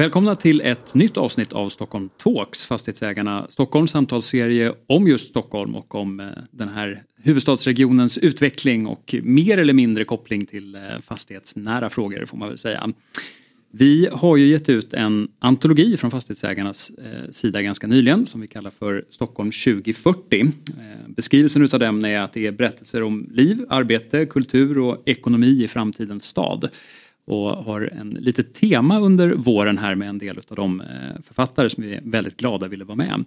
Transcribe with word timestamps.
Välkomna 0.00 0.36
till 0.36 0.60
ett 0.60 0.94
nytt 0.94 1.16
avsnitt 1.16 1.52
av 1.52 1.68
Stockholm 1.68 2.10
Talks, 2.16 2.66
Fastighetsägarna 2.66 3.46
Stockholms 3.48 3.90
samtalsserie 3.90 4.72
om 4.86 5.08
just 5.08 5.28
Stockholm 5.28 5.76
och 5.76 5.94
om 5.94 6.20
eh, 6.20 6.26
den 6.50 6.68
här 6.68 7.02
huvudstadsregionens 7.22 8.18
utveckling 8.18 8.86
och 8.86 9.14
mer 9.22 9.58
eller 9.58 9.72
mindre 9.72 10.04
koppling 10.04 10.46
till 10.46 10.74
eh, 10.74 10.80
fastighetsnära 11.02 11.90
frågor 11.90 12.26
får 12.26 12.36
man 12.36 12.48
väl 12.48 12.58
säga. 12.58 12.92
Vi 13.70 14.08
har 14.12 14.36
ju 14.36 14.48
gett 14.48 14.68
ut 14.68 14.94
en 14.94 15.28
antologi 15.38 15.96
från 15.96 16.10
Fastighetsägarnas 16.10 16.90
eh, 16.90 17.30
sida 17.30 17.62
ganska 17.62 17.86
nyligen 17.86 18.26
som 18.26 18.40
vi 18.40 18.46
kallar 18.46 18.70
för 18.70 19.04
Stockholm 19.10 19.50
2040. 19.50 20.52
Beskrivelsen 21.06 21.62
utav 21.64 21.80
den 21.80 22.04
är 22.04 22.20
att 22.20 22.32
det 22.32 22.46
är 22.46 22.52
berättelser 22.52 23.02
om 23.02 23.28
liv, 23.32 23.64
arbete, 23.68 24.26
kultur 24.26 24.78
och 24.78 25.02
ekonomi 25.06 25.64
i 25.64 25.68
framtidens 25.68 26.24
stad 26.24 26.70
och 27.24 27.50
har 27.50 27.90
en 27.92 28.10
litet 28.10 28.54
tema 28.54 29.00
under 29.00 29.30
våren 29.30 29.78
här 29.78 29.94
med 29.94 30.08
en 30.08 30.18
del 30.18 30.38
av 30.48 30.56
de 30.56 30.80
eh, 30.80 30.86
författare 31.26 31.70
som 31.70 31.82
vi 31.82 31.94
är 31.94 32.00
väldigt 32.04 32.36
glada 32.36 32.68
ville 32.68 32.84
vara 32.84 32.96
med. 32.96 33.24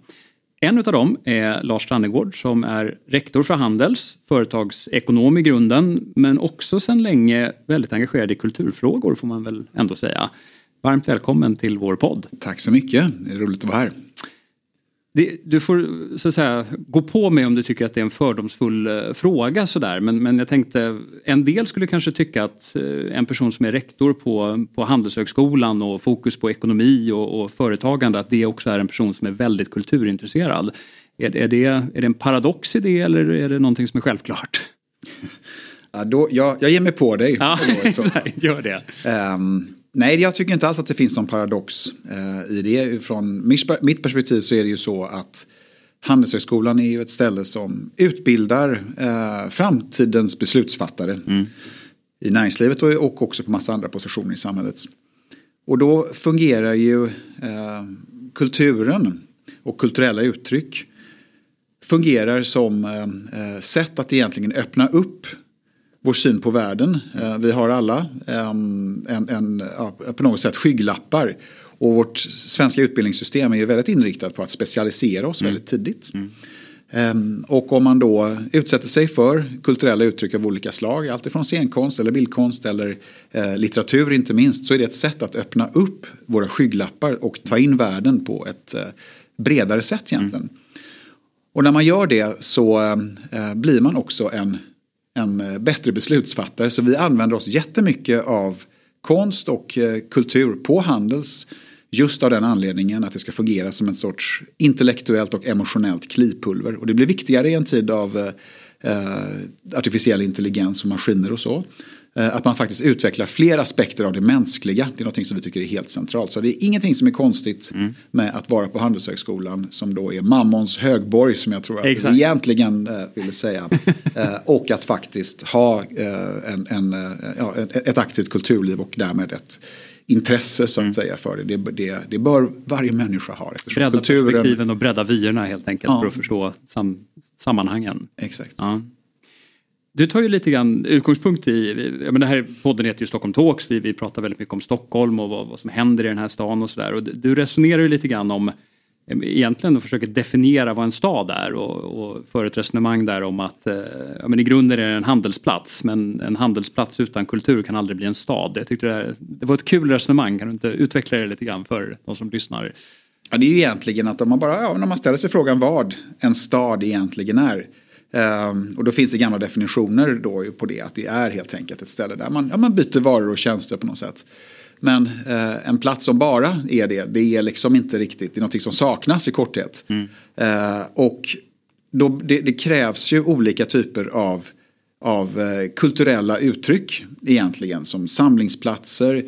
En 0.60 0.78
av 0.78 0.84
dem 0.84 1.16
är 1.24 1.62
Lars 1.62 1.82
Strannegård 1.82 2.40
som 2.40 2.64
är 2.64 2.98
rektor 3.08 3.42
för 3.42 3.54
Handels, 3.54 4.18
företagsekonom 4.28 5.38
i 5.38 5.42
grunden 5.42 6.12
men 6.16 6.38
också 6.38 6.80
sedan 6.80 7.02
länge 7.02 7.52
väldigt 7.66 7.92
engagerad 7.92 8.30
i 8.30 8.34
kulturfrågor 8.34 9.14
får 9.14 9.26
man 9.26 9.44
väl 9.44 9.66
ändå 9.74 9.96
säga. 9.96 10.30
Varmt 10.82 11.08
välkommen 11.08 11.56
till 11.56 11.78
vår 11.78 11.96
podd. 11.96 12.26
Tack 12.40 12.60
så 12.60 12.72
mycket, 12.72 13.04
det 13.18 13.32
är 13.32 13.36
roligt 13.36 13.64
att 13.64 13.70
vara 13.70 13.78
här. 13.78 13.92
Det, 15.16 15.36
du 15.44 15.60
får 15.60 15.88
så 16.18 16.28
att 16.28 16.34
säga 16.34 16.66
gå 16.86 17.02
på 17.02 17.30
mig 17.30 17.46
om 17.46 17.54
du 17.54 17.62
tycker 17.62 17.84
att 17.84 17.94
det 17.94 18.00
är 18.00 18.04
en 18.04 18.10
fördomsfull 18.10 18.86
eh, 18.86 19.12
fråga 19.12 19.66
sådär. 19.66 20.00
Men, 20.00 20.22
men 20.22 20.38
jag 20.38 20.48
tänkte 20.48 21.00
en 21.24 21.44
del 21.44 21.66
skulle 21.66 21.86
kanske 21.86 22.12
tycka 22.12 22.44
att 22.44 22.76
eh, 22.76 23.18
en 23.18 23.26
person 23.26 23.52
som 23.52 23.66
är 23.66 23.72
rektor 23.72 24.12
på, 24.12 24.66
på 24.74 24.84
Handelshögskolan 24.84 25.82
och 25.82 26.02
fokus 26.02 26.36
på 26.36 26.50
ekonomi 26.50 27.10
och, 27.10 27.40
och 27.40 27.50
företagande 27.50 28.18
att 28.18 28.30
det 28.30 28.46
också 28.46 28.70
är 28.70 28.78
en 28.78 28.88
person 28.88 29.14
som 29.14 29.26
är 29.26 29.30
väldigt 29.30 29.70
kulturintresserad. 29.70 30.70
Är, 31.18 31.36
är, 31.36 31.48
det, 31.48 31.64
är 31.64 32.00
det 32.00 32.06
en 32.06 32.14
paradox 32.14 32.76
i 32.76 32.80
det 32.80 33.00
eller 33.00 33.30
är 33.30 33.48
det 33.48 33.58
någonting 33.58 33.88
som 33.88 33.98
är 33.98 34.02
självklart? 34.02 34.62
Ja, 35.92 36.04
då, 36.04 36.28
jag, 36.30 36.56
jag 36.60 36.70
ger 36.70 36.80
mig 36.80 36.92
på 36.92 37.16
dig. 37.16 37.36
Ja, 37.40 37.58
gör 38.34 38.62
det. 38.62 38.82
Um, 39.34 39.74
Nej, 39.96 40.20
jag 40.20 40.34
tycker 40.34 40.54
inte 40.54 40.68
alls 40.68 40.78
att 40.78 40.86
det 40.86 40.94
finns 40.94 41.16
någon 41.16 41.26
paradox 41.26 41.86
eh, 42.10 42.56
i 42.56 42.62
det. 42.62 43.04
Från 43.04 43.48
mitt 43.82 44.02
perspektiv 44.02 44.40
så 44.40 44.54
är 44.54 44.62
det 44.62 44.68
ju 44.68 44.76
så 44.76 45.04
att 45.04 45.46
Handelshögskolan 46.00 46.78
är 46.78 46.90
ju 46.90 47.02
ett 47.02 47.10
ställe 47.10 47.44
som 47.44 47.90
utbildar 47.96 48.84
eh, 48.98 49.50
framtidens 49.50 50.38
beslutsfattare. 50.38 51.20
Mm. 51.26 51.46
I 52.20 52.30
näringslivet 52.30 52.82
och, 52.82 53.22
också 53.22 53.42
på 53.42 53.50
massa 53.50 53.72
andra 53.72 53.88
positioner 53.88 54.34
i 54.34 54.36
samhället. 54.36 54.80
Och 55.66 55.78
då 55.78 56.08
fungerar 56.12 56.74
ju 56.74 57.04
eh, 57.04 57.84
kulturen 58.34 59.20
och 59.62 59.78
kulturella 59.78 60.22
uttryck 60.22 60.86
fungerar 61.84 62.42
som 62.42 62.84
eh, 62.84 63.02
eh 63.02 63.60
sätt 63.60 63.98
att 63.98 64.12
egentligen 64.12 64.52
öppna 64.52 64.88
upp 64.88 65.26
vår 66.04 66.12
syn 66.12 66.40
på 66.40 66.50
världen. 66.50 66.98
Eh, 67.20 67.38
vi 67.38 67.52
har 67.52 67.68
alla 67.68 68.06
en, 68.26 69.06
en, 69.28 69.62
på 70.16 70.22
något 70.22 70.40
sätt 70.40 70.56
skygglappar. 70.56 71.36
Och 71.78 71.94
vårt 71.94 72.18
svenska 72.18 72.82
utbildningssystem 72.82 73.52
är 73.52 73.56
ju 73.56 73.64
väldigt 73.64 73.88
inriktat 73.88 74.34
på 74.34 74.42
att 74.42 74.50
specialisera 74.50 75.28
oss 75.28 75.40
mm. 75.40 75.52
väldigt 75.52 75.70
tidigt. 75.70 76.10
Mm. 76.14 76.30
Um, 76.92 77.44
och 77.48 77.72
om 77.72 77.84
man 77.84 77.98
då 77.98 78.36
utsätter 78.52 78.88
sig 78.88 79.08
för 79.08 79.52
kulturella 79.62 80.04
uttryck 80.04 80.34
av 80.34 80.46
olika 80.46 80.72
slag, 80.72 81.08
alltifrån 81.08 81.44
scenkonst 81.44 82.00
eller 82.00 82.10
bildkonst 82.10 82.66
eller 82.66 82.88
uh, 83.36 83.56
litteratur 83.56 84.12
inte 84.12 84.34
minst, 84.34 84.66
så 84.66 84.74
är 84.74 84.78
det 84.78 84.84
ett 84.84 84.94
sätt 84.94 85.22
att 85.22 85.36
öppna 85.36 85.68
upp 85.72 86.06
våra 86.26 86.48
skygglappar 86.48 87.24
och 87.24 87.40
ta 87.44 87.58
in 87.58 87.76
världen 87.76 88.24
på 88.24 88.46
ett 88.46 88.74
uh, 88.76 88.82
bredare 89.44 89.82
sätt 89.82 90.12
egentligen. 90.12 90.48
Mm. 90.50 90.56
Och 91.52 91.64
när 91.64 91.72
man 91.72 91.84
gör 91.84 92.06
det 92.06 92.44
så 92.44 92.96
blir 93.54 93.80
man 93.80 93.96
också 93.96 94.30
en 94.32 94.58
en 95.14 95.40
eh, 95.40 95.58
bättre 95.58 95.92
beslutsfattare. 95.92 96.70
Så 96.70 96.82
vi 96.82 96.96
använder 96.96 97.36
oss 97.36 97.48
jättemycket 97.48 98.24
av 98.24 98.62
konst 99.00 99.48
och 99.48 99.78
eh, 99.78 100.00
kultur 100.10 100.54
på 100.54 100.80
Handels. 100.80 101.46
Just 101.90 102.22
av 102.22 102.30
den 102.30 102.44
anledningen 102.44 103.04
att 103.04 103.12
det 103.12 103.18
ska 103.18 103.32
fungera 103.32 103.72
som 103.72 103.88
en 103.88 103.94
sorts 103.94 104.42
intellektuellt 104.58 105.34
och 105.34 105.46
emotionellt 105.46 106.10
klipulver. 106.10 106.74
Och 106.74 106.86
det 106.86 106.94
blir 106.94 107.06
viktigare 107.06 107.48
i 107.48 107.54
en 107.54 107.64
tid 107.64 107.90
av 107.90 108.18
eh, 108.18 108.90
eh 108.90 109.76
artificiell 109.76 110.22
intelligens 110.22 110.82
och 110.82 110.88
maskiner 110.88 111.32
och 111.32 111.40
så. 111.40 111.64
Eh, 112.16 112.36
att 112.36 112.44
man 112.44 112.56
faktiskt 112.56 112.80
utvecklar 112.80 113.26
fler 113.26 113.58
aspekter 113.58 114.04
av 114.04 114.12
det 114.12 114.20
mänskliga. 114.20 114.88
Det 114.96 115.02
är 115.02 115.04
något 115.04 115.26
som 115.26 115.36
vi 115.36 115.42
tycker 115.42 115.60
är 115.60 115.64
helt 115.64 115.90
centralt. 115.90 116.32
Så 116.32 116.40
det 116.40 116.48
är 116.48 116.64
ingenting 116.64 116.94
som 116.94 117.06
är 117.06 117.10
konstigt 117.10 117.70
mm. 117.74 117.94
med 118.10 118.34
att 118.34 118.50
vara 118.50 118.68
på 118.68 118.78
Handelshögskolan 118.78 119.66
som 119.70 119.94
då 119.94 120.12
är 120.12 120.22
mammons 120.22 120.78
högborg 120.78 121.34
som 121.34 121.52
jag 121.52 121.62
tror 121.62 121.80
att 121.80 121.86
Exakt. 121.86 122.14
vi 122.14 122.18
egentligen 122.18 122.86
eh, 122.86 123.02
ville 123.14 123.32
säga. 123.32 123.68
eh, 124.14 124.34
och 124.44 124.70
att 124.70 124.84
faktiskt 124.84 125.42
ha 125.42 125.82
eh, 125.82 126.52
en, 126.52 126.66
en, 126.70 126.92
eh, 126.92 127.12
ja, 127.38 127.54
ett 127.84 127.98
aktivt 127.98 128.28
kulturliv 128.28 128.80
och 128.80 128.94
därmed 128.96 129.32
ett 129.32 129.60
intresse 130.06 130.66
så 130.66 130.80
att 130.80 130.82
mm. 130.82 130.94
säga 130.94 131.16
för 131.16 131.36
det. 131.36 131.56
Det, 131.56 131.72
det. 131.72 131.98
det, 132.08 132.18
bör 132.18 132.50
varje 132.64 132.92
människa 132.92 133.32
ha. 133.32 133.52
Bredda 133.74 133.90
kulturen... 133.90 134.24
perspektiven 134.24 134.70
och 134.70 134.76
bredda 134.76 135.04
vyerna 135.04 135.44
helt 135.44 135.68
enkelt 135.68 135.90
ja. 135.90 136.00
för 136.00 136.08
att 136.08 136.14
förstå 136.14 136.52
sam 136.66 136.98
sammanhangen. 137.36 138.08
Exakt. 138.16 138.54
Ja. 138.58 138.80
Du 139.96 140.06
tar 140.06 140.22
ju 140.22 140.28
lite 140.28 140.50
grann 140.50 140.86
utgångspunkt 140.86 141.48
i, 141.48 141.74
men 142.10 142.20
det 142.20 142.26
här 142.26 142.46
podden 142.62 142.86
heter 142.86 143.00
ju 143.00 143.06
Stockholm 143.06 143.32
Talks, 143.32 143.70
vi, 143.70 143.80
vi 143.80 143.92
pratar 143.92 144.22
väldigt 144.22 144.38
mycket 144.38 144.52
om 144.52 144.60
Stockholm 144.60 145.20
och 145.20 145.28
vad, 145.28 145.46
vad 145.46 145.58
som 145.58 145.70
händer 145.70 146.04
i 146.04 146.08
den 146.08 146.18
här 146.18 146.28
stan 146.28 146.62
och 146.62 146.70
sådär. 146.70 146.94
Och 146.94 147.02
du 147.02 147.34
resonerar 147.34 147.82
ju 147.82 147.88
lite 147.88 148.08
grann 148.08 148.30
om, 148.30 148.48
eh, 148.48 149.18
egentligen 149.22 149.76
och 149.76 149.82
försöker 149.82 150.06
definiera 150.06 150.74
vad 150.74 150.84
en 150.84 150.92
stad 150.92 151.30
är 151.30 151.52
och, 151.52 151.76
och 151.84 152.24
för 152.28 152.44
ett 152.44 152.58
resonemang 152.58 153.04
där 153.04 153.22
om 153.22 153.40
att 153.40 153.66
eh, 153.66 153.74
ja, 154.20 154.28
men 154.28 154.40
i 154.40 154.44
grunden 154.44 154.78
är 154.78 154.82
det 154.82 154.92
en 154.92 155.04
handelsplats 155.04 155.84
men 155.84 156.20
en 156.20 156.36
handelsplats 156.36 157.00
utan 157.00 157.26
kultur 157.26 157.62
kan 157.62 157.76
aldrig 157.76 157.96
bli 157.96 158.06
en 158.06 158.14
stad. 158.14 158.52
Jag 158.54 158.66
tyckte 158.66 158.86
det, 158.86 158.92
här, 158.92 159.14
det 159.18 159.46
var 159.46 159.54
ett 159.54 159.64
kul 159.64 159.90
resonemang, 159.90 160.38
kan 160.38 160.48
du 160.48 160.54
inte 160.54 160.68
utveckla 160.68 161.18
det 161.18 161.26
lite 161.26 161.44
grann 161.44 161.64
för 161.64 161.96
de 162.04 162.16
som 162.16 162.30
lyssnar? 162.30 162.72
Ja, 163.30 163.38
det 163.38 163.46
är 163.46 163.50
ju 163.50 163.56
egentligen 163.56 164.08
att 164.08 164.20
om 164.20 164.28
man 164.28 164.38
bara, 164.38 164.62
ja, 164.62 164.78
när 164.78 164.86
man 164.86 164.96
ställer 164.96 165.16
sig 165.16 165.30
frågan 165.30 165.58
vad 165.58 165.94
en 166.20 166.34
stad 166.34 166.82
egentligen 166.82 167.38
är 167.38 167.66
Um, 168.14 168.74
och 168.78 168.84
då 168.84 168.92
finns 168.92 169.12
det 169.12 169.18
gamla 169.18 169.38
definitioner 169.38 170.14
då 170.14 170.44
på 170.58 170.66
det. 170.66 170.80
Att 170.80 170.94
det 170.94 171.06
är 171.06 171.30
helt 171.30 171.54
enkelt 171.54 171.82
ett 171.82 171.88
ställe 171.88 172.14
där 172.14 172.30
man, 172.30 172.48
ja, 172.48 172.56
man 172.56 172.74
byter 172.74 173.00
varor 173.00 173.28
och 173.28 173.38
tjänster 173.38 173.76
på 173.76 173.86
något 173.86 173.98
sätt. 173.98 174.26
Men 174.80 175.06
uh, 175.06 175.68
en 175.68 175.78
plats 175.78 176.04
som 176.04 176.18
bara 176.18 176.62
är 176.70 176.88
det, 176.88 177.04
det 177.04 177.36
är 177.36 177.42
liksom 177.42 177.76
inte 177.76 177.98
riktigt, 177.98 178.34
det 178.34 178.38
är 178.38 178.42
något 178.42 178.62
som 178.62 178.72
saknas 178.72 179.28
i 179.28 179.32
korthet. 179.32 179.84
Mm. 179.88 180.08
Uh, 180.40 180.86
och 180.94 181.36
då, 181.90 182.20
det, 182.24 182.40
det, 182.40 182.52
krävs 182.52 183.12
ju 183.12 183.20
olika 183.20 183.64
typer 183.64 184.04
av, 184.04 184.46
av 185.04 185.38
uh, 185.38 185.68
kulturella 185.76 186.38
uttryck 186.38 187.04
egentligen. 187.26 187.84
Som 187.84 188.08
samlingsplatser, 188.08 189.24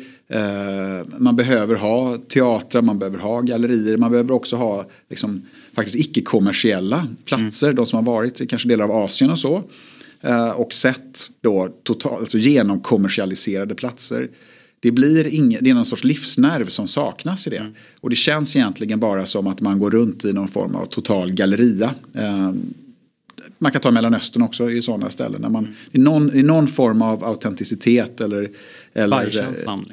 man 1.17 1.35
behöver 1.35 1.75
ha 1.75 2.17
teatrar, 2.17 2.81
man 2.81 2.99
behöver 2.99 3.19
ha 3.19 3.41
gallerier, 3.41 3.97
man 3.97 4.11
behöver 4.11 4.31
också 4.31 4.55
ha 4.55 4.85
liksom, 5.09 5.45
faktiskt 5.75 5.95
icke-kommersiella 5.95 7.07
platser. 7.25 7.67
Mm. 7.67 7.75
De 7.75 7.85
som 7.85 8.05
har 8.05 8.13
varit 8.13 8.41
i 8.41 8.47
kanske 8.47 8.69
delar 8.69 8.85
av 8.85 8.91
Asien 8.91 9.31
och 9.31 9.39
så. 9.39 9.63
Eh, 10.21 10.49
och 10.49 10.73
sett 10.73 11.29
då 11.41 11.69
totalt, 11.83 12.19
alltså 12.19 12.37
genomkommersialiserade 12.37 13.75
platser. 13.75 14.29
Det 14.79 14.91
blir 14.91 15.27
inget, 15.27 15.63
det 15.63 15.69
är 15.69 15.73
någon 15.73 15.85
sorts 15.85 16.03
livsnerv 16.03 16.69
som 16.69 16.87
saknas 16.87 17.47
i 17.47 17.49
det. 17.49 17.57
Mm. 17.57 17.73
Och 18.01 18.09
det 18.09 18.15
känns 18.15 18.55
egentligen 18.55 18.99
bara 18.99 19.25
som 19.25 19.47
att 19.47 19.61
man 19.61 19.79
går 19.79 19.91
runt 19.91 20.25
i 20.25 20.33
någon 20.33 20.47
form 20.47 20.75
av 20.75 20.85
total 20.85 21.31
galleria. 21.31 21.95
Eh, 23.57 23.61
man 23.61 23.71
kan 23.71 23.81
ta 23.81 23.91
Mellanöstern 23.91 24.43
också 24.43 24.71
i 24.71 24.81
sådana 24.81 25.09
ställen. 25.09 25.41
När 25.41 25.49
man, 25.49 25.63
mm. 25.63 25.75
i, 25.91 25.97
någon, 25.97 26.35
I 26.35 26.43
någon 26.43 26.67
form 26.67 27.01
av 27.01 27.23
autenticitet 27.23 28.21
eller... 28.21 28.49
eller 28.93 29.25
liksom. 29.25 29.85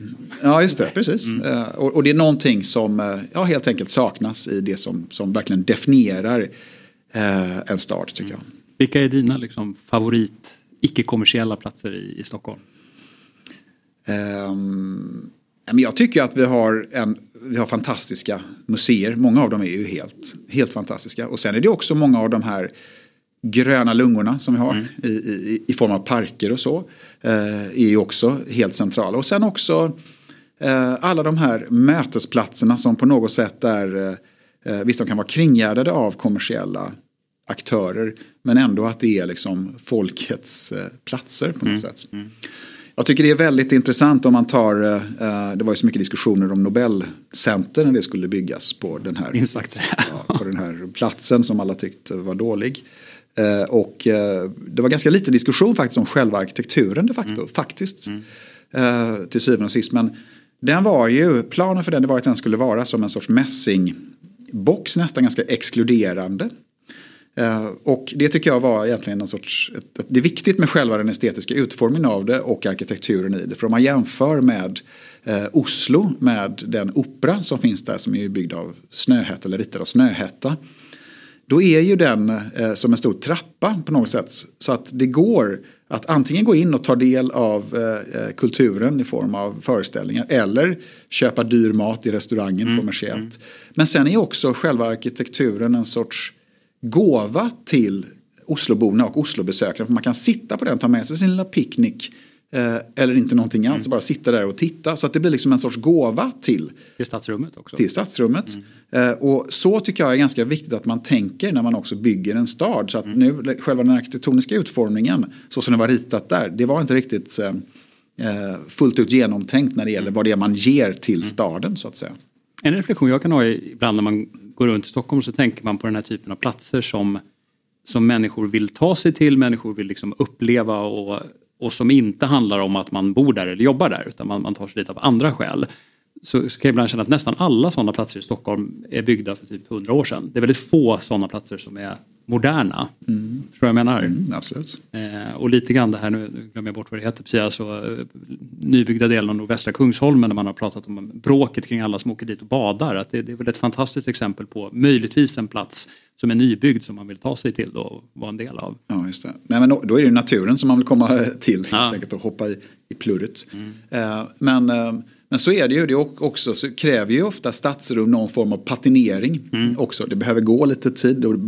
Ja, 0.43 0.63
just 0.63 0.79
det. 0.79 0.91
Precis. 0.95 1.33
Mm. 1.33 1.47
Uh, 1.47 1.63
och, 1.63 1.95
och, 1.95 2.03
det 2.03 2.11
är 2.11 2.15
någonting 2.15 2.65
som 2.65 3.01
uh, 3.01 3.21
ja, 3.33 3.45
helt 3.45 3.69
enkelt 3.69 3.91
saknas 3.91 4.49
i 4.49 4.61
det 4.61 4.77
som, 4.77 5.07
som 5.11 5.33
verkligen 5.33 5.65
definierar 5.65 6.41
uh, 6.41 7.59
en 7.67 7.79
stad, 7.79 8.07
tycker 8.07 8.35
mm. 8.35 8.41
jag. 8.51 8.61
Vilka 8.79 9.01
är 9.01 9.09
dina 9.09 9.37
liksom, 9.37 9.75
favorit 9.87 10.59
icke-kommersiella 10.81 11.57
platser 11.57 11.95
i, 11.95 12.21
i 12.21 12.25
Stockholm? 12.25 12.61
Um, 14.07 15.31
Jag 15.73 15.97
tycker 15.97 16.23
att 16.23 16.37
vi 16.37 16.45
har, 16.45 16.89
en, 16.93 17.19
vi 17.43 17.57
har 17.57 17.67
fantastiska 17.67 18.41
museer. 18.67 19.17
Många 19.17 19.43
av 19.43 19.51
dem 19.51 19.61
är 19.61 19.67
ju 19.67 19.85
helt, 19.85 20.35
helt 20.49 20.73
fantastiska. 20.73 21.29
Och 21.29 21.41
sen 21.41 21.55
är 21.55 21.61
det 21.61 21.69
också 21.69 21.95
många 21.95 22.21
av 22.21 22.31
de 22.31 22.43
här 22.43 22.71
gröna 23.45 23.93
lungorna 23.93 24.39
som 24.39 24.55
vi 24.55 24.61
har 24.61 24.73
mm. 24.73 24.85
i, 25.03 25.09
i, 25.09 25.65
i, 25.67 25.73
form 25.75 25.93
av 25.93 25.99
parker 25.99 26.53
och 26.53 26.61
så. 26.61 26.85
Eh, 27.21 27.65
är 27.65 27.89
ju 27.89 27.97
också 27.97 28.39
helt 28.51 28.75
centrala. 28.75 29.19
Och 29.19 29.27
sen 29.27 29.43
också 29.43 29.99
eh, 30.61 30.95
alla 31.01 31.23
de 31.23 31.39
här 31.39 31.67
mötesplatserna 31.71 32.79
som 32.79 32.97
på 32.97 33.07
något 33.07 33.33
sätt 33.33 33.65
är, 33.65 33.97
eh, 33.97 34.75
eh, 34.75 34.85
visst 34.85 34.99
de 34.99 35.09
kan 35.09 35.17
vara 35.17 35.27
kringgärdade 35.27 35.93
av 35.93 36.13
kommersiella 36.13 36.93
aktörer. 37.47 38.15
Men 38.43 38.59
ändå 38.59 38.87
att 38.87 39.01
det 39.01 39.19
är 39.19 39.27
liksom 39.27 39.75
folkets 39.85 40.73
eh, 40.73 40.87
platser 41.05 41.53
på 41.53 41.59
något 41.59 41.63
mm. 41.63 41.79
sätt. 41.79 42.13
Mm. 42.13 42.31
Jag 42.97 43.07
tycker 43.07 43.25
det 43.25 43.31
är 43.31 43.37
väldigt 43.37 43.73
intressant 43.73 44.27
om 44.27 44.33
man 44.33 44.47
tar, 44.47 44.83
eh, 44.83 45.57
det 45.57 45.65
var 45.65 45.73
ju 45.73 45.77
så 45.77 45.87
mycket 45.87 46.01
diskussioner 46.01 46.53
om 46.53 46.63
Nobelcenter 46.63 47.85
när 47.85 47.93
det 47.93 48.03
skulle 48.03 48.29
byggas 48.29 48.73
på 48.73 48.99
den 48.99 49.17
här, 49.17 49.45
ja, 50.27 50.35
på 50.39 50.45
den 50.45 50.57
här 50.57 50.93
platsen 50.93 51.45
som 51.45 51.61
alla 51.61 51.75
tyckte 51.75 52.15
var 52.15 52.35
dålig. 52.35 52.85
Eh, 53.39 53.71
och 53.71 54.07
eh, 54.07 54.51
det 54.67 54.83
var 54.83 54.89
ganska 54.89 55.11
lite 55.11 55.31
diskussion 55.31 55.77
faktiskt 55.77 55.99
om 55.99 56.07
själva 56.07 56.39
arkitekturen 56.39 57.07
de 57.07 57.15
facto, 57.15 57.33
mm. 57.33 57.49
faktiskt. 57.49 58.07
Mm. 58.07 58.23
Eh, 58.71 59.25
till 59.25 59.41
syvende 59.41 59.65
och 59.65 59.71
sist. 59.71 59.93
Men 59.93 60.17
den 60.61 60.85
var 60.85 61.09
ju, 61.09 61.43
planen 61.43 61.85
för 61.85 61.91
den 61.91 62.07
var 62.07 62.19
att 62.19 62.25
den 62.25 62.37
skulle 62.37 62.57
vara 62.57 62.85
som 62.85 63.03
en 63.03 63.11
sorts 63.11 63.29
mässingbox, 63.29 64.97
nästan 64.97 65.23
ganska 65.23 65.43
exkluderande. 65.43 66.51
Uh, 67.41 67.67
och 67.85 68.15
det 68.17 68.29
tycker 68.29 68.51
jag 68.51 68.61
var 68.61 68.87
egentligen 68.87 69.21
en 69.21 69.29
sorts, 69.29 69.73
ett, 69.77 69.99
ett, 69.99 70.07
det 70.09 70.21
är 70.21 70.23
viktigt 70.23 70.59
med 70.59 70.71
själva 70.71 70.97
den 70.97 71.09
estetiska 71.09 71.55
utformningen 71.55 72.11
av 72.11 72.25
det 72.25 72.41
och 72.41 72.67
arkitekturen 72.67 73.35
i 73.35 73.47
det. 73.47 73.55
För 73.55 73.67
om 73.67 73.71
man 73.71 73.83
jämför 73.83 74.41
med 74.41 74.81
uh, 75.29 75.47
Oslo 75.53 76.13
med 76.19 76.63
den 76.67 76.93
opera 76.95 77.43
som 77.43 77.59
finns 77.59 77.85
där 77.85 77.99
som 77.99 78.15
är 78.15 78.29
byggd 78.29 78.53
av 78.53 78.77
Snöhätta 78.91 79.49
eller 79.49 79.59
ritad 79.59 79.81
av 79.81 79.85
Snöhätta. 79.85 80.57
Då 81.47 81.63
är 81.63 81.81
ju 81.81 81.97
den 81.97 82.31
uh, 82.31 82.75
som 82.75 82.93
en 82.93 82.97
stor 82.97 83.13
trappa 83.13 83.83
på 83.87 83.93
något 83.93 84.11
sätt. 84.11 84.33
Så 84.59 84.73
att 84.73 84.91
det 84.93 85.07
går 85.07 85.61
att 85.89 86.11
antingen 86.11 86.45
gå 86.45 86.55
in 86.55 86.75
och 86.75 86.85
ta 86.85 86.97
del 86.97 87.31
av 87.31 87.79
kulturen 88.37 89.01
i 89.01 89.05
form 89.05 89.35
av 89.35 89.61
föreställningar 89.61 90.27
eller 90.29 90.79
köpa 91.11 91.45
dyr 91.45 91.73
mat 91.73 92.07
i 92.07 92.13
restaurangen 92.13 92.67
mm. 92.67 92.79
kommersiellt. 92.79 93.17
Mm. 93.17 93.31
Men 93.75 93.87
sen 93.87 94.07
är 94.07 94.17
också 94.17 94.53
själva 94.53 94.87
arkitekturen 94.87 95.75
en 95.75 95.85
sorts 95.85 96.33
gåva 96.81 97.51
till 97.65 98.07
Osloborna 98.47 99.07
och 99.07 99.17
Oslobesökarna. 99.17 99.87
För 99.87 99.93
man 99.93 100.03
kan 100.03 100.15
sitta 100.15 100.57
på 100.57 100.65
den, 100.65 100.79
ta 100.79 100.89
med 100.89 101.07
sig 101.07 101.17
sin 101.17 101.31
lilla 101.31 101.45
picknick. 101.45 102.13
Eh, 102.55 102.77
eller 102.97 103.15
inte 103.15 103.35
någonting 103.35 103.67
alls, 103.67 103.87
mm. 103.87 103.91
bara 103.91 104.01
sitta 104.01 104.31
där 104.31 104.47
och 104.47 104.57
titta. 104.57 104.97
Så 104.97 105.07
att 105.07 105.13
det 105.13 105.21
blir 105.21 105.31
liksom 105.31 105.53
en 105.53 105.59
sorts 105.59 105.77
gåva 105.77 106.33
till, 106.41 106.73
till 106.97 107.07
stadsrummet 107.07 107.57
också. 107.57 107.77
Till 107.77 107.91
stadsrummet. 107.91 108.55
Mm. 108.91 109.11
Eh, 109.11 109.19
och 109.19 109.47
så 109.49 109.81
tycker 109.81 110.05
jag 110.05 110.13
är 110.13 110.17
ganska 110.17 110.45
viktigt 110.45 110.73
att 110.73 110.85
man 110.85 111.03
tänker 111.03 111.53
när 111.53 111.63
man 111.63 111.75
också 111.75 111.97
bygger 111.97 112.35
en 112.35 112.47
stad. 112.47 112.91
Så 112.91 112.99
att 112.99 113.05
mm. 113.05 113.19
nu, 113.19 113.57
själva 113.61 113.83
den 113.83 113.93
arkitektoniska 113.93 114.55
utformningen, 114.55 115.27
så 115.49 115.63
som 115.63 115.73
det 115.73 115.79
var 115.79 115.89
ritat 115.89 116.29
där, 116.29 116.49
det 116.49 116.67
var 116.67 116.81
inte 116.81 116.95
riktigt 116.95 117.39
eh, 117.39 117.49
eh 117.49 118.59
fullt 118.69 118.99
ut 118.99 119.13
genomtänkt 119.13 119.77
när 119.77 119.85
det 119.85 119.91
gäller 119.91 120.09
mm. 120.09 120.15
vad 120.15 120.25
det 120.25 120.31
är 120.31 120.37
man 120.37 120.55
ger 120.55 120.93
till 120.93 121.15
mm. 121.15 121.29
staden 121.29 121.77
så 121.77 121.89
att 121.89 121.97
säga. 121.97 122.13
En 122.63 122.75
reflektion 122.75 123.09
jag 123.09 123.23
kan 123.23 123.33
ha 123.33 123.45
ibland 123.45 123.97
när 123.97 124.03
man 124.03 124.27
går 124.55 124.67
runt 124.67 124.87
i 124.87 124.89
Stockholm 124.89 125.23
så 125.23 125.33
tänker 125.33 125.65
man 125.65 125.79
på 125.79 125.87
den 125.87 125.97
här 125.97 126.03
typen 126.03 126.33
av 126.33 126.37
platser 126.37 126.81
som, 126.81 127.19
som 127.85 128.07
människor 128.07 128.47
vill 128.47 128.69
ta 128.69 128.95
sig 128.95 129.13
till, 129.13 129.39
människor 129.39 129.75
vill 129.75 129.87
liksom 129.87 130.15
uppleva 130.19 130.81
och, 130.81 131.21
och 131.65 131.73
som 131.73 131.91
inte 131.91 132.27
handlar 132.27 132.59
om 132.59 132.77
att 132.77 132.91
man 132.91 133.13
bor 133.13 133.33
där 133.33 133.47
eller 133.47 133.65
jobbar 133.65 133.91
där 133.91 134.05
utan 134.09 134.27
man, 134.27 134.43
man 134.43 134.55
tar 134.55 134.67
sig 134.67 134.83
dit 134.83 134.91
av 134.91 134.99
andra 135.01 135.33
skäl. 135.33 135.67
Så, 136.23 136.51
så 136.51 136.61
kan 136.61 136.69
jag 136.69 136.73
ibland 136.73 136.91
känna 136.91 137.03
att 137.03 137.09
nästan 137.09 137.35
alla 137.39 137.71
sådana 137.71 137.93
platser 137.93 138.21
i 138.21 138.23
Stockholm 138.23 138.85
är 138.91 139.03
byggda 139.03 139.37
för 139.37 139.47
typ 139.47 139.71
100 139.71 139.93
år 139.93 140.05
sedan. 140.05 140.31
Det 140.33 140.39
är 140.39 140.41
väldigt 140.41 140.71
få 140.71 140.99
sådana 141.01 141.29
platser 141.29 141.59
som 141.59 141.77
är 141.77 141.97
moderna. 142.27 142.89
Mm. 143.09 143.43
Tror 143.59 143.69
jag 143.69 143.75
menar? 143.75 144.03
Mm, 144.03 144.33
absolut. 144.33 144.79
Eh, 144.93 145.37
och 145.37 145.51
lite 145.51 145.73
grann 145.73 145.91
det 145.91 145.99
här, 145.99 146.11
nu 146.11 146.51
glömmer 146.53 146.69
jag 146.69 146.75
bort 146.75 146.91
vad 146.91 147.01
det 147.01 147.05
heter, 147.05 147.23
precis, 147.23 147.41
alltså, 147.41 147.97
nybyggda 148.61 149.09
delen 149.09 149.31
av 149.31 149.37
nordvästra 149.37 149.73
Kungsholmen 149.73 150.29
när 150.29 150.35
man 150.35 150.47
har 150.47 150.53
pratat 150.53 150.87
om 150.87 151.11
bråket 151.15 151.67
kring 151.67 151.81
alla 151.81 151.99
som 151.99 152.11
åker 152.11 152.27
dit 152.27 152.41
och 152.41 152.47
badar. 152.47 152.95
Att 152.95 153.11
det, 153.11 153.23
det 153.23 153.33
är 153.33 153.37
väl 153.37 153.49
ett 153.49 153.57
fantastiskt 153.57 154.09
exempel 154.09 154.47
på 154.47 154.71
möjligtvis 154.73 155.39
en 155.39 155.49
plats 155.49 155.89
som 156.21 156.31
är 156.31 156.35
nybyggd 156.35 156.85
som 156.85 156.97
man 156.97 157.07
vill 157.07 157.19
ta 157.19 157.37
sig 157.37 157.53
till 157.53 157.71
och 157.71 158.05
vara 158.13 158.29
en 158.29 158.37
del 158.37 158.59
av. 158.59 158.79
Ja, 158.87 159.07
just 159.07 159.23
det. 159.23 159.33
Nej, 159.43 159.61
men 159.61 159.69
då, 159.69 160.01
är 160.01 160.05
det 160.05 160.11
naturen 160.11 160.59
som 160.59 160.69
man 160.69 160.79
vill 160.79 160.87
komma 160.87 161.19
till 161.41 161.67
ja. 161.71 161.79
helt 161.79 161.95
enkelt 161.95 162.13
och 162.13 162.23
hoppa 162.23 162.49
i, 162.49 162.57
i 162.89 162.95
plurret. 162.95 163.47
Mm. 163.53 163.73
Eh, 163.91 164.23
men 164.39 164.71
eh, 164.71 164.93
men 165.29 165.39
så 165.39 165.53
är 165.53 165.69
det 165.69 165.75
ju 165.75 165.87
det 165.87 165.95
också, 165.95 166.55
så 166.55 166.75
kräver 166.75 167.13
ju 167.13 167.23
ofta 167.23 167.53
stadsrum 167.53 168.11
någon 168.11 168.29
form 168.29 168.53
av 168.53 168.57
patinering 168.57 169.49
mm. 169.53 169.79
också. 169.79 170.07
Det 170.07 170.17
behöver 170.17 170.41
gå 170.41 170.65
lite 170.65 170.91
tid 170.91 171.25
och 171.25 171.39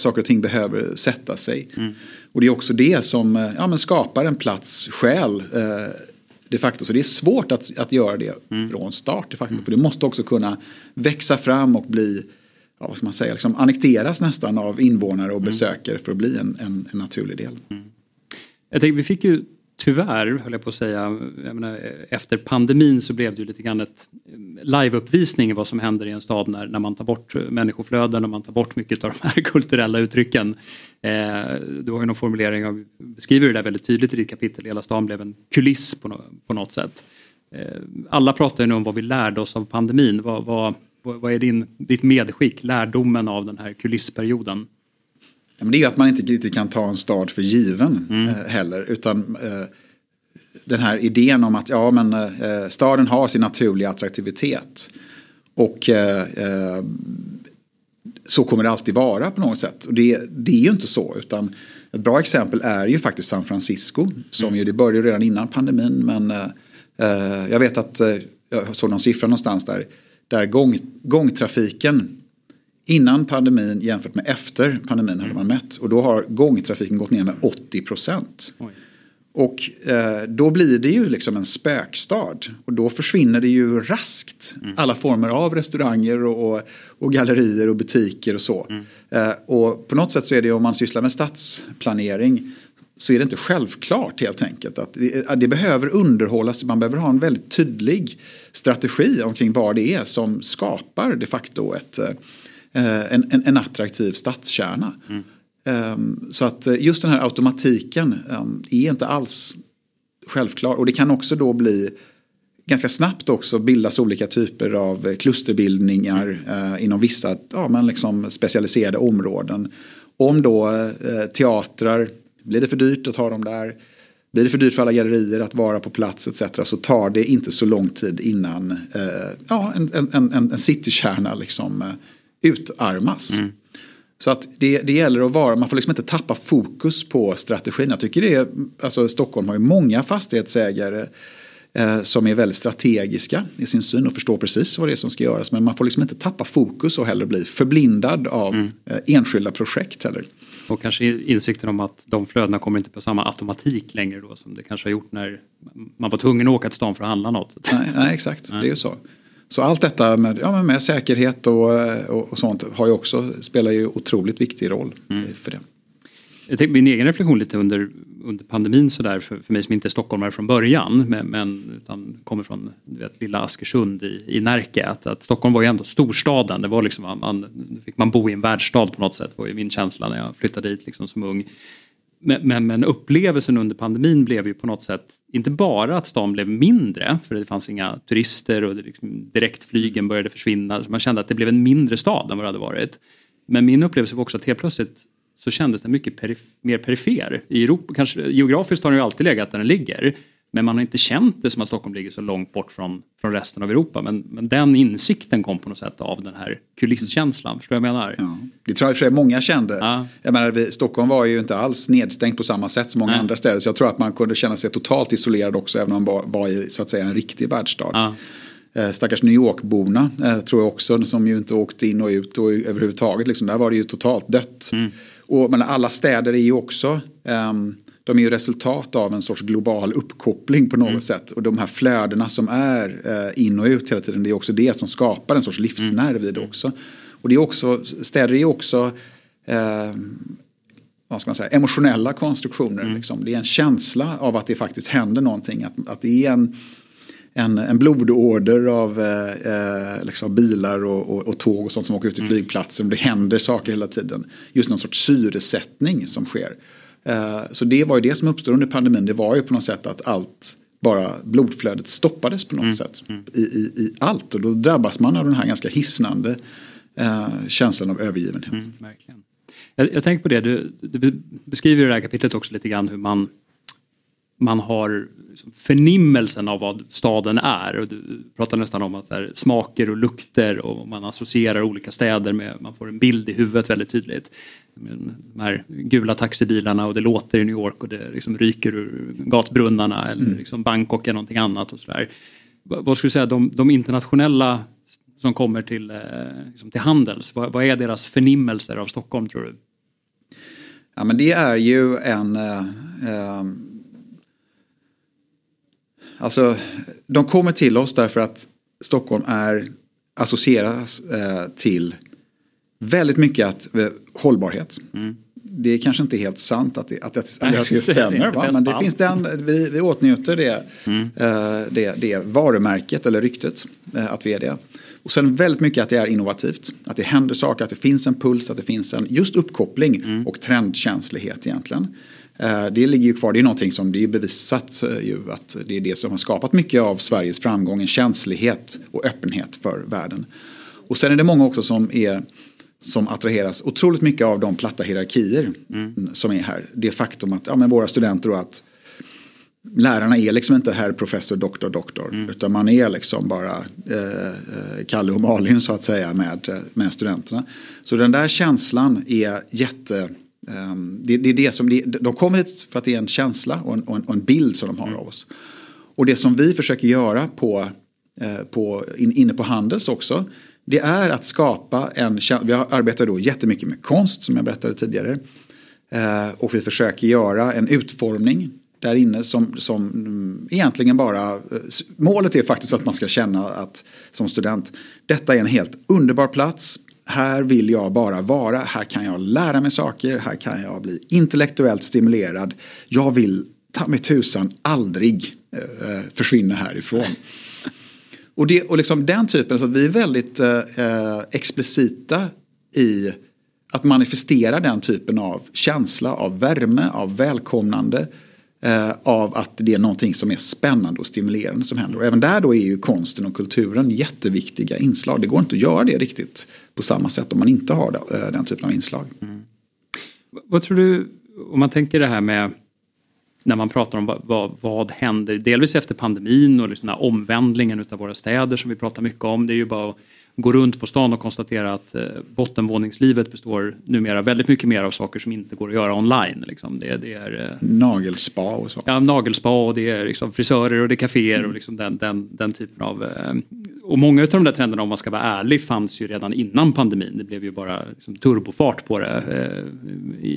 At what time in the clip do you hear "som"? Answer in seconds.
3.04-3.36, 25.68-25.78, 64.30-64.48, 100.04-100.42, 142.02-142.26, 144.96-145.10, 154.36-154.54, 169.62-169.72, 181.08-181.22, 201.50-201.62, 212.90-212.98, 221.02-221.26, 232.28-232.48, 234.76-234.88, 251.86-251.96, 256.06-256.26, 258.14-258.28, 295.18-295.34, 333.72-333.92, 335.98-336.10, 341.62-341.90, 342.82-343.08, 346.12-346.32, 361.54-361.80, 364.56-364.68, 366.16-366.36, 374.22-374.36, 379.24-379.56, 379.56-379.90, 384.12-384.28, 410.14-410.30, 411.64-411.78, 428.56-428.70, 435.20-435.32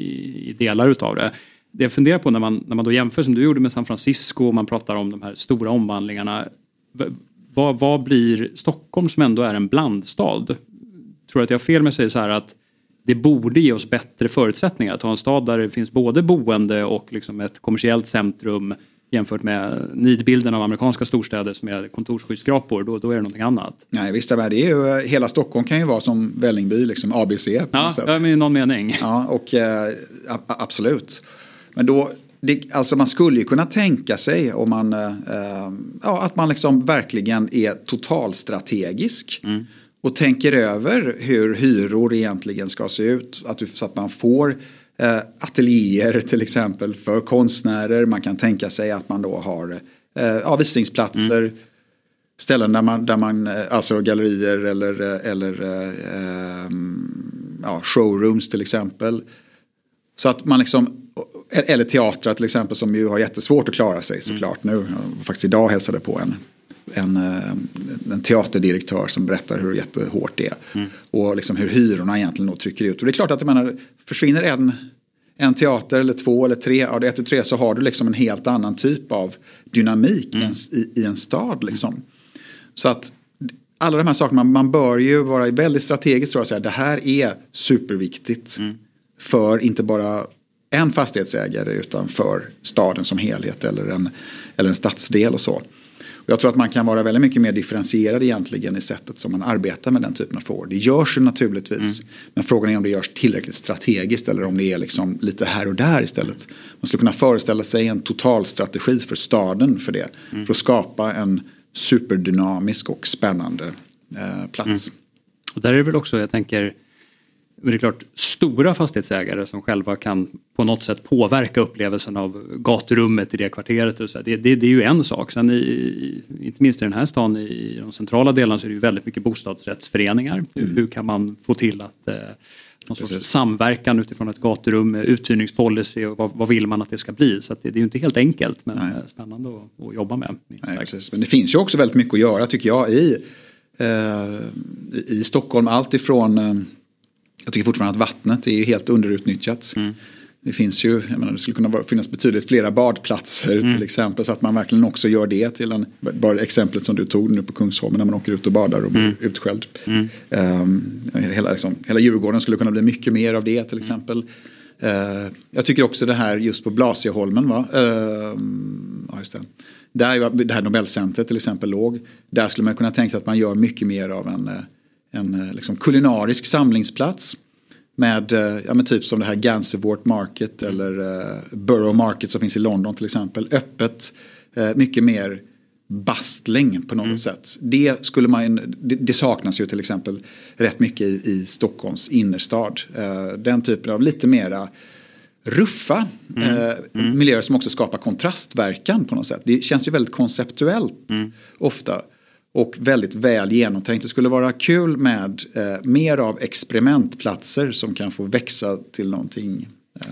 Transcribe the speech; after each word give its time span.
i 0.49 0.53
delar 0.53 0.89
utav 0.89 1.15
det 1.15 1.31
det 1.71 1.83
jag 1.83 1.91
funderar 1.91 2.19
på 2.19 2.31
när 2.31 2.39
man, 2.39 2.63
när 2.67 2.75
man 2.75 2.85
då 2.85 2.91
jämför 2.91 3.23
som 3.23 3.35
du 3.35 3.43
gjorde 3.43 3.59
med 3.59 3.71
San 3.71 3.85
Francisco 3.85 4.45
och 4.45 4.53
man 4.53 4.65
pratar 4.65 4.95
om 4.95 5.09
de 5.09 5.21
här 5.21 5.35
stora 5.35 5.69
omvandlingarna. 5.69 6.47
Vad, 7.53 7.79
vad 7.79 8.03
blir 8.03 8.51
Stockholm 8.55 9.09
som 9.09 9.23
ändå 9.23 9.41
är 9.41 9.53
en 9.53 9.67
blandstad? 9.67 10.45
Tror 11.31 11.43
att 11.43 11.49
jag 11.49 11.57
har 11.57 11.63
fel 11.63 11.83
med 11.83 11.93
säga 11.93 12.09
så 12.09 12.19
här 12.19 12.29
att 12.29 12.55
det 13.05 13.15
borde 13.15 13.59
ge 13.59 13.71
oss 13.71 13.89
bättre 13.89 14.27
förutsättningar 14.27 14.93
att 14.93 15.01
ha 15.01 15.11
en 15.11 15.17
stad 15.17 15.45
där 15.45 15.57
det 15.57 15.69
finns 15.69 15.91
både 15.91 16.21
boende 16.21 16.83
och 16.83 17.13
liksom 17.13 17.41
ett 17.41 17.59
kommersiellt 17.59 18.07
centrum 18.07 18.73
jämfört 19.11 19.43
med 19.43 19.89
nidbilden 19.93 20.53
av 20.53 20.61
amerikanska 20.61 21.05
storstäder 21.05 21.53
som 21.53 21.67
är 21.67 21.87
kontorsskyskrapor, 21.87 22.83
då, 22.83 22.97
då 22.97 23.11
är 23.11 23.15
det 23.15 23.21
någonting 23.21 23.41
annat. 23.41 23.73
Nej 23.89 24.11
visst, 24.11 24.29
det 24.29 24.35
är 24.35 24.51
ju, 24.51 25.07
hela 25.07 25.27
Stockholm 25.27 25.65
kan 25.65 25.79
ju 25.79 25.85
vara 25.85 26.01
som 26.01 26.33
Vällingby, 26.39 26.85
liksom 26.85 27.13
ABC. 27.13 27.47
ja, 27.47 27.93
ja, 28.05 28.27
i 28.27 28.35
någon 28.35 28.53
mening. 28.53 28.95
Ja, 29.01 29.25
och 29.25 29.53
eh, 29.53 29.93
absolut. 30.47 31.21
Men 31.75 31.85
då, 31.85 32.11
det, 32.41 32.71
alltså 32.71 32.95
man 32.95 33.07
skulle 33.07 33.39
ju 33.39 33.45
kunna 33.45 33.65
tänka 33.65 34.17
sig 34.17 34.53
om 34.53 34.69
man, 34.69 34.93
eh, 34.93 35.71
ja, 36.03 36.21
att 36.21 36.35
man 36.35 36.49
liksom 36.49 36.85
verkligen 36.85 37.53
är 37.53 37.73
totalstrategisk. 37.73 39.41
Mm. 39.43 39.65
Och 40.01 40.15
tänker 40.15 40.53
över 40.53 41.15
hur 41.19 41.55
hyror 41.55 42.13
egentligen 42.13 42.69
ska 42.69 42.89
se 42.89 43.03
ut. 43.03 43.43
Att, 43.45 43.61
så 43.73 43.85
att 43.85 43.95
man 43.95 44.09
får 44.09 44.57
eh, 44.97 45.17
ateljéer 45.39 46.21
till 46.21 46.41
exempel 46.41 46.95
för 46.95 47.21
konstnärer. 47.21 48.05
Man 48.05 48.21
kan 48.21 48.37
tänka 48.37 48.69
sig 48.69 48.91
att 48.91 49.09
man 49.09 49.21
då 49.21 49.37
har 49.37 49.79
eh, 50.15 50.25
ja, 50.25 50.55
visningsplatser. 50.55 51.41
Mm. 51.41 51.57
Ställen 52.39 52.71
där 52.71 52.81
man, 52.81 53.05
där 53.05 53.17
man, 53.17 53.47
eh, 53.47 53.63
alltså 53.69 54.01
gallerier 54.01 54.57
eller, 54.57 55.01
eh, 55.01 55.31
eller 55.31 55.61
eh, 55.61 56.69
ja, 57.63 57.81
showrooms 57.83 58.49
till 58.49 58.61
exempel. 58.61 59.23
Så 60.15 60.29
att 60.29 60.45
man 60.45 60.59
liksom 60.59 61.11
eller 61.51 61.83
teatrar 61.83 62.33
till 62.33 62.45
exempel 62.45 62.77
som 62.77 62.95
ju 62.95 63.07
har 63.07 63.19
jättesvårt 63.19 63.69
att 63.69 63.75
klara 63.75 64.01
sig 64.01 64.21
såklart 64.21 64.63
mm. 64.63 64.79
nu. 64.79 64.85
Faktiskt 65.23 65.45
idag 65.45 65.69
hälsade 65.69 65.99
på 65.99 66.19
en, 66.19 66.35
en, 66.93 67.17
eh, 67.17 67.51
en 68.13 68.21
teaterdirektör 68.21 69.07
som 69.07 69.25
berättar 69.25 69.59
hur 69.59 69.73
jättehårt 69.73 70.31
det 70.35 70.47
är. 70.47 70.55
Mm. 70.75 70.89
Och 71.11 71.35
liksom 71.35 71.55
hur 71.55 71.69
hyrorna 71.69 72.17
egentligen 72.17 72.47
då 72.47 72.55
trycker 72.55 72.85
ut. 72.85 72.99
Och 72.99 73.05
det 73.05 73.11
är 73.11 73.13
klart 73.13 73.31
att 73.31 73.41
jag 73.41 73.47
menar, 73.47 73.77
försvinner 74.05 74.43
en, 74.43 74.71
en 75.37 75.53
teater 75.53 75.99
eller 75.99 76.13
två 76.13 76.45
eller 76.45 76.55
tre, 76.55 76.87
det 77.01 77.07
är 77.07 77.09
ett 77.09 77.19
och 77.19 77.25
tre 77.25 77.43
så 77.43 77.57
har 77.57 77.75
du 77.75 77.81
liksom 77.81 78.07
en 78.07 78.13
helt 78.13 78.47
annan 78.47 78.75
typ 78.75 79.11
av 79.11 79.35
dynamik 79.63 80.35
mm. 80.35 80.51
i, 80.71 81.01
i, 81.01 81.05
en 81.05 81.15
stad 81.15 81.63
liksom. 81.63 82.01
Så 82.73 82.89
att 82.89 83.11
alla 83.77 83.97
de 83.97 84.07
här 84.07 84.13
sakerna, 84.13 84.43
man 84.43 84.71
bör 84.71 84.97
ju 84.97 85.23
vara 85.23 85.51
väldigt 85.51 85.83
strategiskt 85.83 86.31
tror 86.31 86.39
jag 86.39 86.47
säga, 86.47 86.59
det 86.59 86.69
här 86.69 87.07
är 87.07 87.33
superviktigt. 87.51 88.57
Mm. 88.59 88.77
För 89.19 89.59
inte 89.59 89.83
bara 89.83 90.27
en 90.69 90.91
fastighetsägare 90.91 91.73
utan 91.73 92.07
för 92.07 92.49
staden 92.61 93.05
som 93.05 93.17
helhet 93.17 93.63
eller 93.63 93.85
en, 93.85 94.09
eller 94.57 94.69
en 94.69 94.75
stadsdel 94.75 95.33
och 95.33 95.41
så. 95.41 95.61
Och 96.29 96.31
jag 96.31 96.39
tror 96.39 96.49
att 96.51 96.57
man 96.57 96.69
kan 96.69 96.85
vara 96.85 97.03
väldigt 97.03 97.21
mycket 97.21 97.41
mer 97.41 97.51
differentierad 97.51 98.23
egentligen 98.23 98.75
i 98.75 98.81
sättet 98.81 99.19
som 99.19 99.31
man 99.31 99.43
arbetar 99.43 99.91
med 99.91 100.01
den 100.01 100.13
typen 100.13 100.37
av 100.37 100.41
frågor. 100.41 100.67
Det 100.67 100.75
görs 100.75 101.17
ju 101.17 101.21
naturligtvis, 101.21 102.01
mm. 102.01 102.13
men 102.33 102.43
frågan 102.43 102.71
är 102.71 102.77
om 102.77 102.83
det 102.83 102.89
görs 102.89 103.09
tillräckligt 103.09 103.55
strategiskt 103.55 104.27
eller 104.27 104.43
om 104.43 104.57
det 104.57 104.63
är 104.63 104.77
liksom 104.77 105.17
lite 105.21 105.45
här 105.45 105.67
och 105.67 105.75
där 105.75 106.03
istället. 106.03 106.47
Man 106.79 106.87
skulle 106.87 106.99
kunna 106.99 107.13
föreställa 107.13 107.63
sig 107.63 107.87
en 107.87 108.01
totalstrategi 108.01 108.99
för 108.99 109.15
staden 109.15 109.79
för 109.79 109.91
det. 109.91 110.09
Mm. 110.31 110.45
För 110.45 110.53
att 110.53 110.57
skapa 110.57 111.13
en 111.13 111.41
superdynamisk 111.73 112.89
och 112.89 113.07
spännande 113.07 113.65
eh, 114.15 114.47
plats. 114.51 114.87
Mm. 114.87 114.99
Och 115.55 115.61
där 115.61 115.73
är 115.73 115.77
det 115.77 115.83
väl 115.83 115.95
också, 115.95 116.19
jag 116.19 116.31
tänker, 116.31 116.73
men 117.61 117.71
det 117.71 117.77
är 117.77 117.79
klart, 117.79 118.03
stora 118.13 118.73
fastighetsägare 118.73 119.47
som 119.47 119.61
själva 119.61 119.95
kan 119.95 120.27
på 120.55 120.63
något 120.63 120.83
sätt 120.83 121.03
påverka 121.03 121.61
upplevelsen 121.61 122.17
av 122.17 122.43
gaturummet 122.57 123.33
i 123.33 123.37
det 123.37 123.49
kvarteret. 123.49 123.99
Och 123.99 124.09
så 124.09 124.21
det, 124.21 124.37
det, 124.37 124.55
det, 124.55 124.65
är 124.65 124.71
ju 124.71 124.83
en 124.83 125.03
sak. 125.03 125.31
Sen 125.31 125.49
i, 125.49 126.21
inte 126.41 126.63
minst 126.63 126.81
i 126.81 126.85
den 126.85 126.93
här 126.93 127.05
stan, 127.05 127.37
i 127.37 127.77
de 127.79 127.91
centrala 127.91 128.31
delarna, 128.31 128.59
så 128.59 128.65
är 128.65 128.69
det 128.69 128.73
ju 128.73 128.79
väldigt 128.79 129.05
mycket 129.05 129.23
bostadsrättsföreningar. 129.23 130.43
Mm. 130.53 130.75
Hur 130.75 130.87
kan 130.87 131.05
man 131.05 131.35
få 131.45 131.53
till 131.53 131.81
att 131.81 132.07
eh, 132.07 132.13
någon 132.87 132.95
sorts 132.95 133.11
Precis. 133.11 133.27
samverkan 133.27 133.99
utifrån 133.99 134.29
ett 134.29 134.41
gaturum, 134.41 134.95
uthyrningspolicy 134.95 136.05
och 136.05 136.17
vad, 136.17 136.31
vad, 136.33 136.47
vill 136.47 136.67
man 136.67 136.81
att 136.81 136.89
det 136.89 136.97
ska 136.97 137.11
bli. 137.11 137.41
Så 137.41 137.53
det, 137.53 137.59
det, 137.61 137.69
är 137.69 137.77
ju 137.77 137.83
inte 137.83 137.99
helt 137.99 138.17
enkelt 138.17 138.65
men 138.65 138.77
Nej. 138.77 138.91
spännande 139.07 139.49
att, 139.49 139.87
att, 139.87 139.95
jobba 139.95 140.15
med. 140.15 140.35
Nej. 140.47 140.85
Men 141.11 141.19
det 141.19 141.25
finns 141.25 141.55
ju 141.55 141.59
också 141.59 141.77
väldigt 141.77 141.95
mycket 141.95 142.13
att 142.13 142.19
göra 142.19 142.47
tycker 142.47 142.69
jag 142.69 142.89
i, 142.89 143.17
eh, 143.77 144.39
i 145.07 145.23
Stockholm. 145.23 145.67
Allt 145.67 145.93
ifrån 145.93 146.37
eh, 146.37 146.53
jag 147.45 147.53
tycker 147.53 147.65
fortfarande 147.65 147.91
att 147.91 148.09
vattnet 148.09 148.47
är 148.47 148.65
helt 148.65 148.89
underutnyttjat. 148.89 149.73
Mm. 149.75 149.93
Det 150.41 150.53
finns 150.53 150.85
ju, 150.85 151.01
jag 151.09 151.19
menar, 151.19 151.33
det 151.33 151.39
skulle 151.39 151.55
kunna 151.55 151.83
finnas 151.83 152.11
betydligt 152.11 152.47
flera 152.47 152.71
badplatser 152.71 153.57
mm. 153.57 153.75
till 153.75 153.83
exempel. 153.83 154.25
Så 154.25 154.31
att 154.31 154.41
man 154.41 154.55
verkligen 154.55 154.83
också 154.83 155.07
gör 155.07 155.27
det 155.27 155.49
till 155.49 155.71
en, 155.71 155.85
bara 155.99 156.39
exemplet 156.39 156.85
som 156.85 156.95
du 156.95 157.05
tog 157.05 157.31
nu 157.31 157.43
på 157.43 157.53
Kungsholmen 157.53 157.97
när 157.97 158.05
man 158.05 158.13
åker 158.13 158.31
ut 158.31 158.45
och 158.45 158.51
badar 158.51 158.81
och 158.81 158.91
blir 158.91 159.01
mm. 159.01 159.15
utskälld. 159.19 159.65
Mm. 159.85 160.09
Um, 160.29 161.11
hela, 161.13 161.51
liksom, 161.51 161.75
hela 161.87 161.99
Djurgården 161.99 162.41
skulle 162.41 162.57
kunna 162.57 162.71
bli 162.71 162.81
mycket 162.81 163.13
mer 163.13 163.33
av 163.33 163.43
det 163.43 163.63
till 163.63 163.77
exempel. 163.77 164.17
Uh, 164.83 165.31
jag 165.51 165.65
tycker 165.65 165.83
också 165.83 166.05
det 166.05 166.13
här 166.13 166.37
just 166.37 166.63
på 166.63 166.69
Blasieholmen, 166.69 167.49
va? 167.49 167.67
Uh, 167.73 167.81
ja, 169.11 169.17
just 169.17 169.31
det. 169.31 169.41
Där 169.93 170.29
det 170.29 170.53
här 170.53 170.61
Nobelcentret 170.61 171.27
till 171.27 171.37
exempel 171.37 171.69
låg. 171.69 171.99
Där 172.29 172.47
skulle 172.47 172.65
man 172.65 172.75
kunna 172.75 172.91
tänka 172.91 173.11
sig 173.11 173.17
att 173.17 173.25
man 173.25 173.37
gör 173.37 173.55
mycket 173.55 173.87
mer 173.87 174.09
av 174.09 174.27
en 174.27 174.49
en 175.11 175.41
eh, 175.41 175.53
liksom, 175.53 175.75
kulinarisk 175.75 176.45
samlingsplats. 176.45 177.37
Med, 177.95 178.31
eh, 178.31 178.59
ja, 178.65 178.73
men 178.73 178.85
typ 178.85 179.05
som 179.05 179.19
det 179.19 179.25
här 179.25 179.35
Gansevoort 179.35 180.05
Market 180.05 180.63
eller 180.63 180.99
uh, 180.99 181.37
Borough 181.51 181.95
Market 181.95 182.31
som 182.31 182.41
finns 182.41 182.55
i 182.55 182.59
London 182.59 182.95
till 182.95 183.05
exempel. 183.05 183.47
Öppet, 183.51 184.13
uh, 184.57 184.71
mycket 184.75 185.03
mer 185.03 185.41
bastling 185.87 186.81
på 186.81 186.95
något 186.95 187.05
mm. 187.05 187.17
sätt. 187.17 187.57
Det, 187.61 188.05
skulle 188.05 188.27
man, 188.27 188.75
det, 188.81 188.95
det, 188.95 189.13
saknas 189.13 189.61
ju 189.61 189.65
till 189.65 189.79
exempel 189.79 190.23
rätt 190.55 190.79
mycket 190.79 191.07
i, 191.07 191.31
i 191.31 191.45
Stockholms 191.45 192.09
innerstad. 192.09 192.81
Uh, 192.97 193.37
den 193.37 193.61
typen 193.61 193.93
av 193.93 194.01
lite 194.01 194.27
mera 194.27 194.69
ruffa 195.43 196.07
mm. 196.35 196.57
Uh, 196.57 196.73
mm. 196.95 197.19
miljöer 197.19 197.41
som 197.41 197.55
också 197.55 197.69
skapar 197.69 197.97
kontrastverkan 197.97 199.05
på 199.05 199.15
något 199.15 199.27
sätt. 199.27 199.41
Det 199.45 199.63
känns 199.63 199.87
ju 199.87 199.91
väldigt 199.91 200.13
konceptuellt 200.13 201.09
mm. 201.09 201.31
ofta 201.57 202.01
och 202.59 202.75
väldigt 202.79 203.15
väl 203.15 203.51
genomtänkt. 203.51 204.01
Det 204.01 204.09
skulle 204.09 204.29
vara 204.29 204.51
kul 204.51 204.97
med 204.97 205.41
eh, 205.53 205.63
mer 205.83 206.17
av 206.17 206.41
experimentplatser 206.41 207.71
som 207.71 207.93
kan 207.93 208.11
få 208.11 208.23
växa 208.23 208.77
till 208.91 209.09
någonting. 209.09 209.67
Eh, 210.01 210.07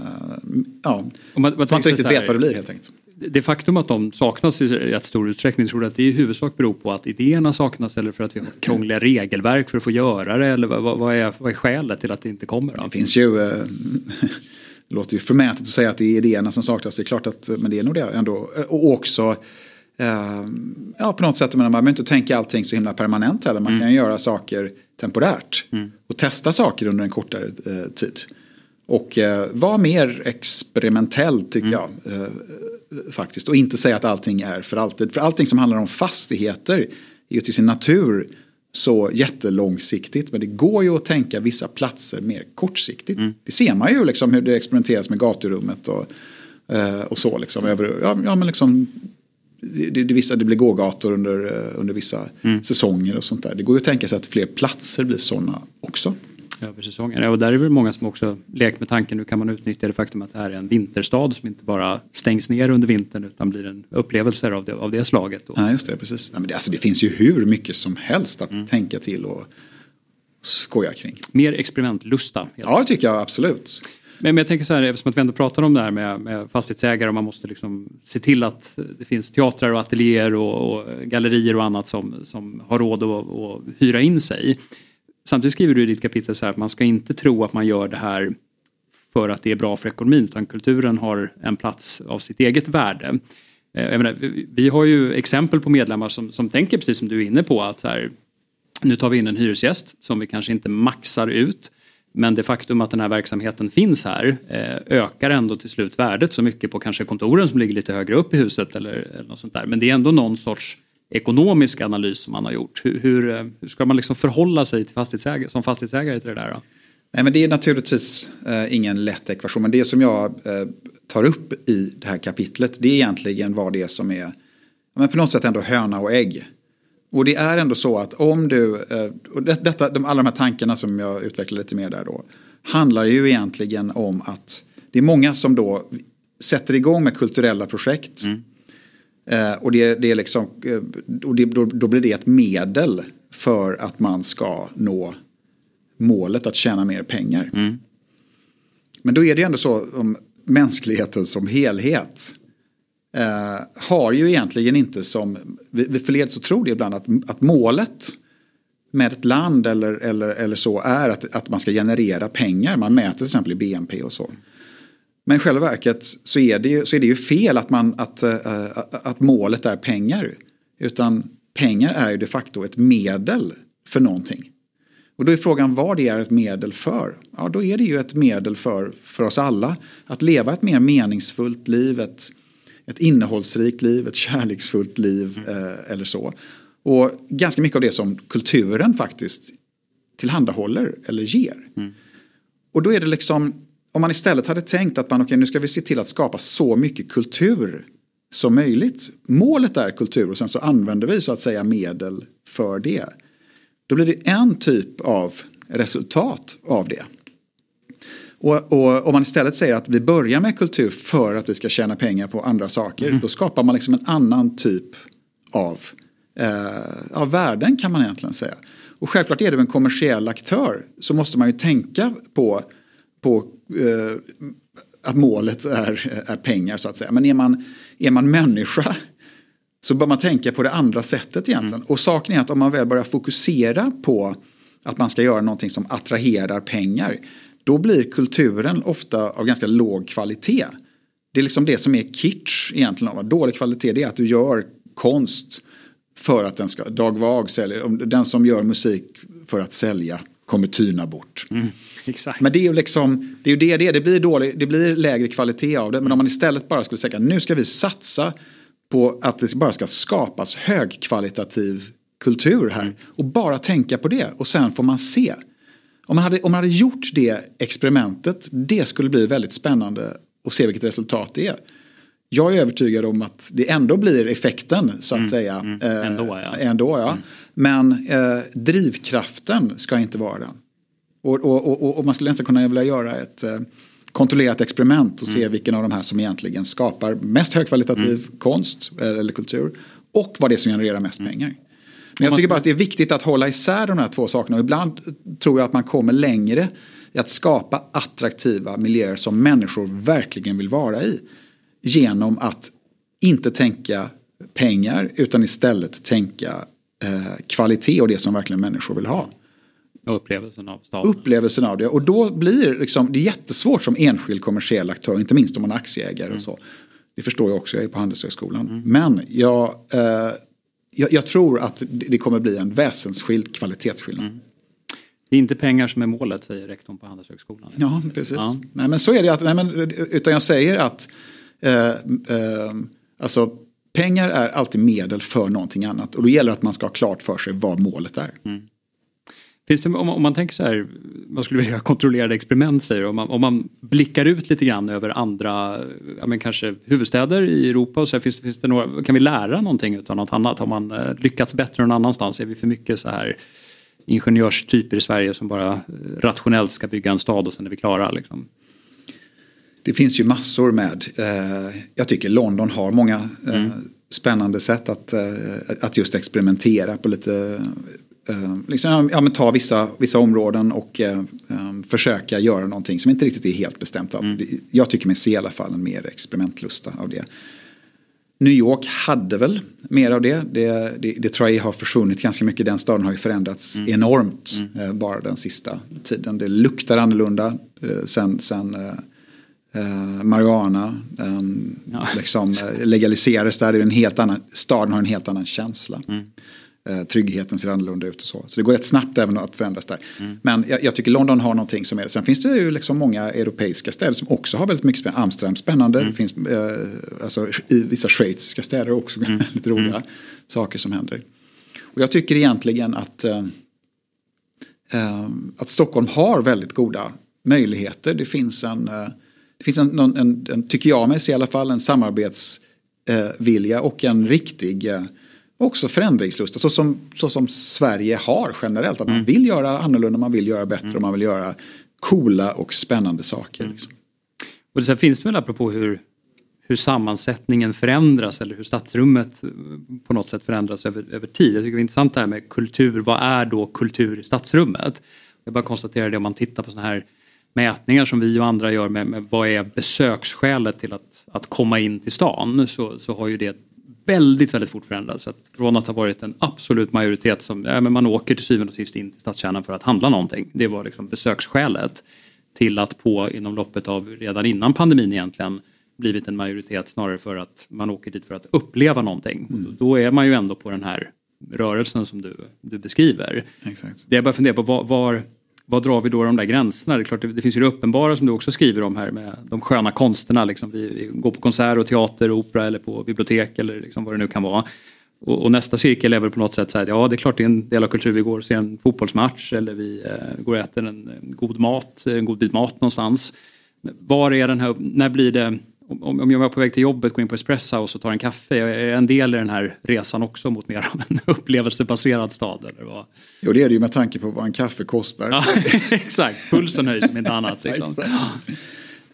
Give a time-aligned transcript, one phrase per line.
[0.83, 2.91] ja, och man, man, man inte riktigt vet vad det blir helt enkelt.
[3.15, 6.57] Det faktum att de saknas i rätt stor utsträckning, tror du att det i huvudsak
[6.57, 9.91] beror på att idéerna saknas eller för att vi har krångliga regelverk för att få
[9.91, 10.47] göra det?
[10.47, 12.83] Eller vad, vad, är, vad är skälet till att det inte kommer?
[12.83, 13.49] Det finns ju, eh,
[14.87, 17.27] det låter ju förmätet att säga att det är idéerna som saknas, det är klart
[17.27, 18.49] att, men det är nog det ändå.
[18.67, 19.35] Och också
[20.97, 23.59] ja, på något sätt, man behöver inte tänka allting så himla permanent heller.
[23.59, 23.81] Man mm.
[23.81, 25.91] kan göra saker temporärt mm.
[26.07, 28.19] och testa saker under en kortare eh, tid.
[28.85, 31.79] Och eh, vara mer experimentell tycker mm.
[31.79, 32.13] jag.
[32.13, 32.27] Eh,
[33.11, 33.49] faktiskt.
[33.49, 35.13] Och inte säga att allting är för alltid.
[35.13, 36.79] För allting som handlar om fastigheter
[37.29, 38.27] är ju till sin natur
[38.71, 40.31] så jättelångsiktigt.
[40.31, 43.19] Men det går ju att tänka vissa platser mer kortsiktigt.
[43.19, 43.33] Mm.
[43.43, 46.05] Det ser man ju liksom hur det experimenteras med gaturummet och,
[46.75, 47.37] eh, och så.
[47.37, 48.87] Liksom, över, ja, ja, men liksom
[49.61, 52.63] det, det, vissa, det blir gågator under, eh, under vissa mm.
[52.63, 53.55] säsonger och sånt där.
[53.55, 56.13] Det går ju att tänka sig att fler platser blir sådana också.
[56.61, 57.23] Över säsongen.
[57.23, 59.49] Ja, och där är det väl många som också lekt med tanken, hur kan man
[59.49, 62.87] utnyttja det faktum att det här är en vinterstad som inte bara stängs ner under
[62.87, 65.43] vintern utan blir en upplevelse av det, av det slaget.
[65.55, 66.31] Ja, just det, precis.
[66.33, 68.67] Ja, men det, alltså, det finns ju hur mycket som helst att mm.
[68.67, 69.45] tänka till och,
[70.47, 71.19] skoja kring.
[71.31, 72.47] Mer experimentlusta.
[72.55, 73.81] Ja, det tycker jag absolut.
[74.19, 76.19] Men, men jag tänker så här, eftersom att vi ändå pratar om det här med,
[76.19, 80.71] med fastighetsägare och man måste liksom se till att det finns teatrar och ateljéer och,
[80.71, 84.59] och gallerier och annat som, som har råd att, att hyra in sig.
[85.29, 87.67] Samtidigt skriver du i ditt kapitel så här att man ska inte tro att man
[87.67, 88.33] gör det här
[89.13, 92.67] för att det är bra för ekonomin utan kulturen har en plats av sitt eget
[92.67, 93.19] värde.
[93.73, 94.15] Eh, menar,
[94.55, 97.61] vi har ju exempel på medlemmar som, som tänker precis som du är inne på
[97.61, 98.11] att här,
[98.81, 101.71] nu tar vi in en hyresgäst som vi kanske inte maxar ut
[102.13, 106.33] men det faktum att den här verksamheten finns här eh, ökar ändå till slut värdet
[106.33, 109.39] så mycket på kanske kontoren som ligger lite högre upp i huset eller, eller något
[109.39, 109.65] sånt där.
[109.65, 110.77] Men det är ändå någon sorts
[111.09, 112.81] ekonomisk analys som man har gjort.
[112.83, 116.35] Hur, hur, eh, hur ska man liksom förhålla sig till fastighetsägare, som fastighetsägare till det
[116.35, 116.51] där?
[116.51, 116.61] Då?
[117.13, 119.61] Nej, men det är naturligtvis eh, ingen lätt ekvation.
[119.61, 120.67] Men det som jag eh,
[121.07, 124.31] tar upp i det här kapitlet det är egentligen vad det är som är
[124.97, 126.45] men på något sätt ändå höna och ägg.
[127.09, 130.35] Och det är ändå så att om du, eh, och detta, de, alla de här
[130.35, 132.23] tankarna som jag utvecklar lite mer där då,
[132.61, 135.89] handlar ju egentligen om att det är många som då
[136.39, 138.23] sätter igång med kulturella projekt.
[138.25, 138.43] Mm.
[139.29, 140.81] Eh, och det, det är liksom, eh,
[141.25, 145.15] och det, då, då, blir det ett medel för att man ska nå
[145.97, 147.49] målet att tjäna mer pengar.
[147.53, 147.79] Mm.
[149.01, 152.35] Men då är det ju ändå så om mänskligheten som helhet
[153.17, 155.37] eh, har ju egentligen inte som,
[155.71, 158.09] vi, vi förleds att tro det ibland, att, att målet
[158.91, 162.77] med ett land eller, eller, eller så är att, att man ska generera pengar.
[162.77, 164.31] Man mäter till exempel i BNP och så.
[165.25, 167.95] Men i själva verket så är det ju, så är det ju fel att, man,
[167.97, 170.31] att, äh, att målet är pengar.
[170.79, 173.53] Utan pengar är ju de facto ett medel
[173.87, 174.51] för någonting.
[175.17, 177.17] Och då är frågan vad det är ett medel för.
[177.37, 179.77] Ja, då är det ju ett medel för, för oss alla.
[180.05, 182.29] Att leva ett mer meningsfullt liv, ett,
[182.87, 185.49] ett innehållsrikt liv, ett kärleksfullt liv mm.
[185.49, 186.33] eh, eller så.
[186.83, 189.49] Och ganska mycket av det som kulturen faktiskt
[190.17, 191.57] tillhandahåller eller ger.
[191.77, 191.93] Mm.
[192.71, 193.53] Och då är det liksom,
[193.91, 196.37] om man istället hade tänkt att man, okay, nu ska vi se till att skapa
[196.37, 197.87] så mycket kultur
[198.33, 199.09] som möjligt.
[199.27, 203.05] Målet är kultur och sen så använder vi så att säga medel för det.
[203.87, 205.33] Då blir det en typ av
[205.67, 207.03] resultat av det.
[208.39, 211.69] Och, och om man istället säger att vi börjar med kultur för att vi ska
[211.69, 213.07] tjäna pengar på andra saker.
[213.07, 213.19] Mm.
[213.19, 214.95] Då skapar man liksom en annan typ
[215.51, 215.79] av,
[216.39, 218.55] eh, av värden kan man egentligen säga.
[218.99, 222.61] Och självklart är du en kommersiell aktör så måste man ju tänka på,
[223.21, 223.37] på
[223.79, 224.17] eh,
[225.03, 227.11] att målet är, är pengar så att säga.
[227.11, 227.63] Men är man,
[227.97, 228.95] är man människa
[229.81, 231.73] så bör man tänka på det andra sättet egentligen.
[231.73, 231.87] Mm.
[231.87, 234.35] Och saken är att om man väl börjar fokusera på
[234.83, 237.17] att man ska göra någonting som attraherar pengar
[237.67, 240.65] då blir kulturen ofta av ganska låg kvalitet.
[241.33, 243.29] Det är liksom det som är kitsch egentligen.
[243.29, 245.61] Dålig kvalitet det är att du gör konst
[246.17, 249.03] för att den ska, Dag Vag säljer, den som gör musik
[249.47, 251.47] för att sälja kommer tyna bort.
[251.51, 251.67] Mm,
[252.05, 252.41] exakt.
[252.41, 254.67] Men det är ju liksom, det är ju det det är, det blir, dålig, det
[254.67, 256.01] blir lägre kvalitet av det.
[256.01, 258.33] Men om man istället bara skulle säga nu ska vi satsa
[258.89, 261.91] på att det bara ska skapas högkvalitativ
[262.23, 262.81] kultur här.
[262.81, 262.95] Mm.
[263.05, 265.35] Och bara tänka på det och sen får man se.
[266.07, 270.53] Om man, hade, om man hade gjort det experimentet, det skulle bli väldigt spännande att
[270.53, 271.55] se vilket resultat det är.
[272.29, 275.55] Jag är övertygad om att det ändå blir effekten så att mm, säga.
[275.55, 276.55] Mm, ändå ja.
[276.57, 277.11] Ändå, ja.
[277.11, 277.23] Mm.
[277.53, 280.53] Men eh, drivkraften ska inte vara den.
[281.23, 283.59] Och, och, och, och, man skulle nästan kunna vilja göra ett eh,
[284.11, 285.51] kontrollerat experiment och se mm.
[285.51, 288.37] vilken av de här som egentligen skapar mest högkvalitativ mm.
[288.37, 289.71] konst eh, eller kultur.
[290.13, 291.31] Och vad det är som genererar mest mm.
[291.31, 291.55] pengar.
[292.19, 294.57] Men jag tycker bara att det är viktigt att hålla isär de här två sakerna.
[294.57, 295.01] Och ibland
[295.39, 296.67] tror jag att man kommer längre
[297.13, 301.19] i att skapa attraktiva miljöer som människor verkligen vill vara i.
[301.81, 302.71] Genom att
[303.21, 304.09] inte tänka
[304.53, 306.65] pengar utan istället tänka
[307.03, 309.29] eh, kvalitet och det som verkligen människor vill ha.
[310.07, 311.09] Och upplevelsen av staden.
[311.09, 311.87] Upplevelsen av det.
[311.87, 315.75] Och då blir liksom, det jättesvårt som enskild kommersiell aktör, inte minst om man är
[315.75, 316.37] aktieägare mm.
[316.37, 316.57] och så.
[317.15, 318.69] Det förstår jag också, jag är på Handelshögskolan.
[318.69, 318.81] Mm.
[318.85, 320.31] Men jag, eh,
[320.97, 324.25] jag, jag, tror att det kommer bli en väsensskild kvalitetsskillnad.
[324.25, 324.39] Mm.
[325.29, 327.71] Det är inte pengar som är målet, säger rektorn på Handelshögskolan.
[327.75, 328.37] Ja, precis.
[328.37, 328.57] Ja.
[328.73, 329.29] Nej, men så är det.
[329.29, 331.07] Att, nej, men, utan jag säger att
[331.59, 331.95] eh, eh,
[333.19, 333.57] alltså,
[333.93, 336.15] pengar är alltid medel för någonting annat.
[336.15, 338.31] Och då gäller det att man ska ha klart för sig vad målet är.
[338.45, 338.61] Mm.
[339.67, 340.87] Finns det, om, man tänker så här,
[341.29, 345.17] man skulle vilja kontrollerade experiment säger om man, om man blickar ut lite grann över
[345.17, 345.79] andra,
[346.19, 349.19] ja, men kanske huvudstäder i Europa och så här, finns, finns det några, kan vi
[349.19, 350.59] lära någonting av något annat?
[350.59, 352.39] Har man eh, lyckats bättre någon annanstans?
[352.39, 353.37] Är vi för mycket så här
[354.05, 355.79] ingenjörstyper i Sverige som bara eh,
[356.19, 358.11] rationellt ska bygga en stad och sen är vi klara?
[358.11, 358.47] Liksom?
[359.83, 363.71] Det finns ju massor med, eh, jag tycker London har många eh, mm.
[364.09, 365.33] spännande sätt att, eh,
[365.81, 367.61] att just experimentera på lite
[368.27, 373.11] eh, liksom, ja, men ta vissa, vissa områden och eh, eh, försöka göra någonting som
[373.11, 374.13] inte riktigt är helt bestämt.
[374.13, 374.37] Mm.
[374.71, 377.25] Jag tycker mig se i alla fall en mer experimentlusta av det.
[378.39, 380.43] New York hade väl mer av det.
[380.51, 382.65] Det, det, det tror jag har försvunnit ganska mycket.
[382.65, 383.93] Den staden har ju förändrats mm.
[383.93, 384.89] enormt mm.
[384.89, 386.37] Eh, bara den sista tiden.
[386.37, 388.93] Det luktar annorlunda eh, sen, sen eh,
[389.73, 392.07] eh marijuana um, ja.
[392.17, 393.73] liksom, legaliserades där.
[393.73, 396.01] En helt annan, staden har en helt annan känsla.
[396.07, 396.25] Mm.
[396.89, 398.45] Eh, tryggheten ser annorlunda ut och så.
[398.47, 399.99] Så det går rätt snabbt även att förändras där.
[400.19, 400.39] Mm.
[400.41, 403.29] Men jag, jag, tycker London har någonting som är, sen finns det ju liksom många
[403.29, 405.23] europeiska städer som också har väldigt mycket spännande.
[405.23, 406.11] Amsterdam spännande, mm.
[406.11, 406.77] det finns eh,
[407.23, 409.39] alltså, i vissa schweiziska städer också mm.
[409.53, 410.07] lite roliga mm.
[410.47, 411.21] saker som händer.
[411.81, 413.45] Och jag tycker egentligen att, eh,
[414.91, 417.11] eh, att Stockholm har väldigt goda
[417.45, 418.13] möjligheter.
[418.13, 419.07] Det finns en, eh,
[419.57, 424.03] det finns en, en, en, tycker jag mig se i alla fall, en samarbetsvilja och
[424.03, 424.91] en riktig
[425.57, 429.01] också förändringslusta, så som, så som Sverige har generellt.
[429.01, 429.25] Att man mm.
[429.25, 430.95] vill göra annorlunda, man vill göra bättre mm.
[430.95, 431.55] och man vill göra
[431.99, 433.63] coola och spännande saker.
[433.63, 433.73] Mm.
[433.73, 433.93] Liksom.
[434.75, 436.01] Och sen finns det väl apropå hur,
[436.61, 439.41] hur sammansättningen förändras eller hur stadsrummet
[440.07, 441.55] på något sätt förändras över, över tid.
[441.55, 443.01] Jag tycker det är intressant det här med kultur.
[443.01, 445.01] Vad är då kultur i stadsrummet?
[445.43, 447.05] Jag bara konstaterar det om man tittar på sådana här
[447.53, 451.79] mätningar som vi och andra gör med, med vad är besöksskälet till att, att komma
[451.79, 453.66] in till stan så, så har ju det
[454.07, 455.23] väldigt, väldigt fort förändrats.
[455.23, 458.45] Så att från att ha varit en absolut majoritet som, ja, men man åker till
[458.45, 460.49] syvende och sist in till stadskärnan för att handla någonting.
[460.53, 462.03] Det var liksom besöksskälet.
[462.53, 465.61] Till att på inom loppet av, redan innan pandemin egentligen,
[465.97, 469.47] blivit en majoritet snarare för att man åker dit för att uppleva någonting.
[469.49, 469.75] Mm.
[469.79, 471.11] Då är man ju ändå på den här
[471.51, 473.43] rörelsen som du, du beskriver.
[473.63, 474.05] Exakt.
[474.07, 475.23] Det jag bara funderar på, var, var
[475.69, 476.97] vad drar vi då de där gränserna?
[476.97, 479.37] Det, är klart, det, finns ju det uppenbara som du också skriver om här med
[479.43, 480.45] de sköna konsterna.
[480.45, 480.71] Liksom.
[480.71, 484.17] Vi, vi går på konsert och teater opera eller på bibliotek eller liksom vad det
[484.17, 484.63] nu kan vara.
[485.19, 487.37] Och, och, nästa cirkel är väl på något sätt så här, ja det är klart
[487.37, 488.11] det är en del av kultur.
[488.11, 491.59] Vi går och ser en fotbollsmatch eller vi eh, går och äter en, en god
[491.59, 493.33] mat, en god bit mat någonstans.
[493.99, 497.13] Var är den här, när blir det om, om jag var på väg till jobbet,
[497.13, 500.23] går in på Espresso och tar en kaffe, är en del i den här resan
[500.23, 502.65] också mot mer av en upplevelsebaserad stad?
[502.69, 503.05] Eller vad?
[503.41, 505.29] Jo det är det ju med tanke på vad en kaffe kostar.
[505.29, 505.45] Ja,
[505.91, 507.63] exakt, pulsen höjs om inte annat.
[507.63, 507.95] Liksom.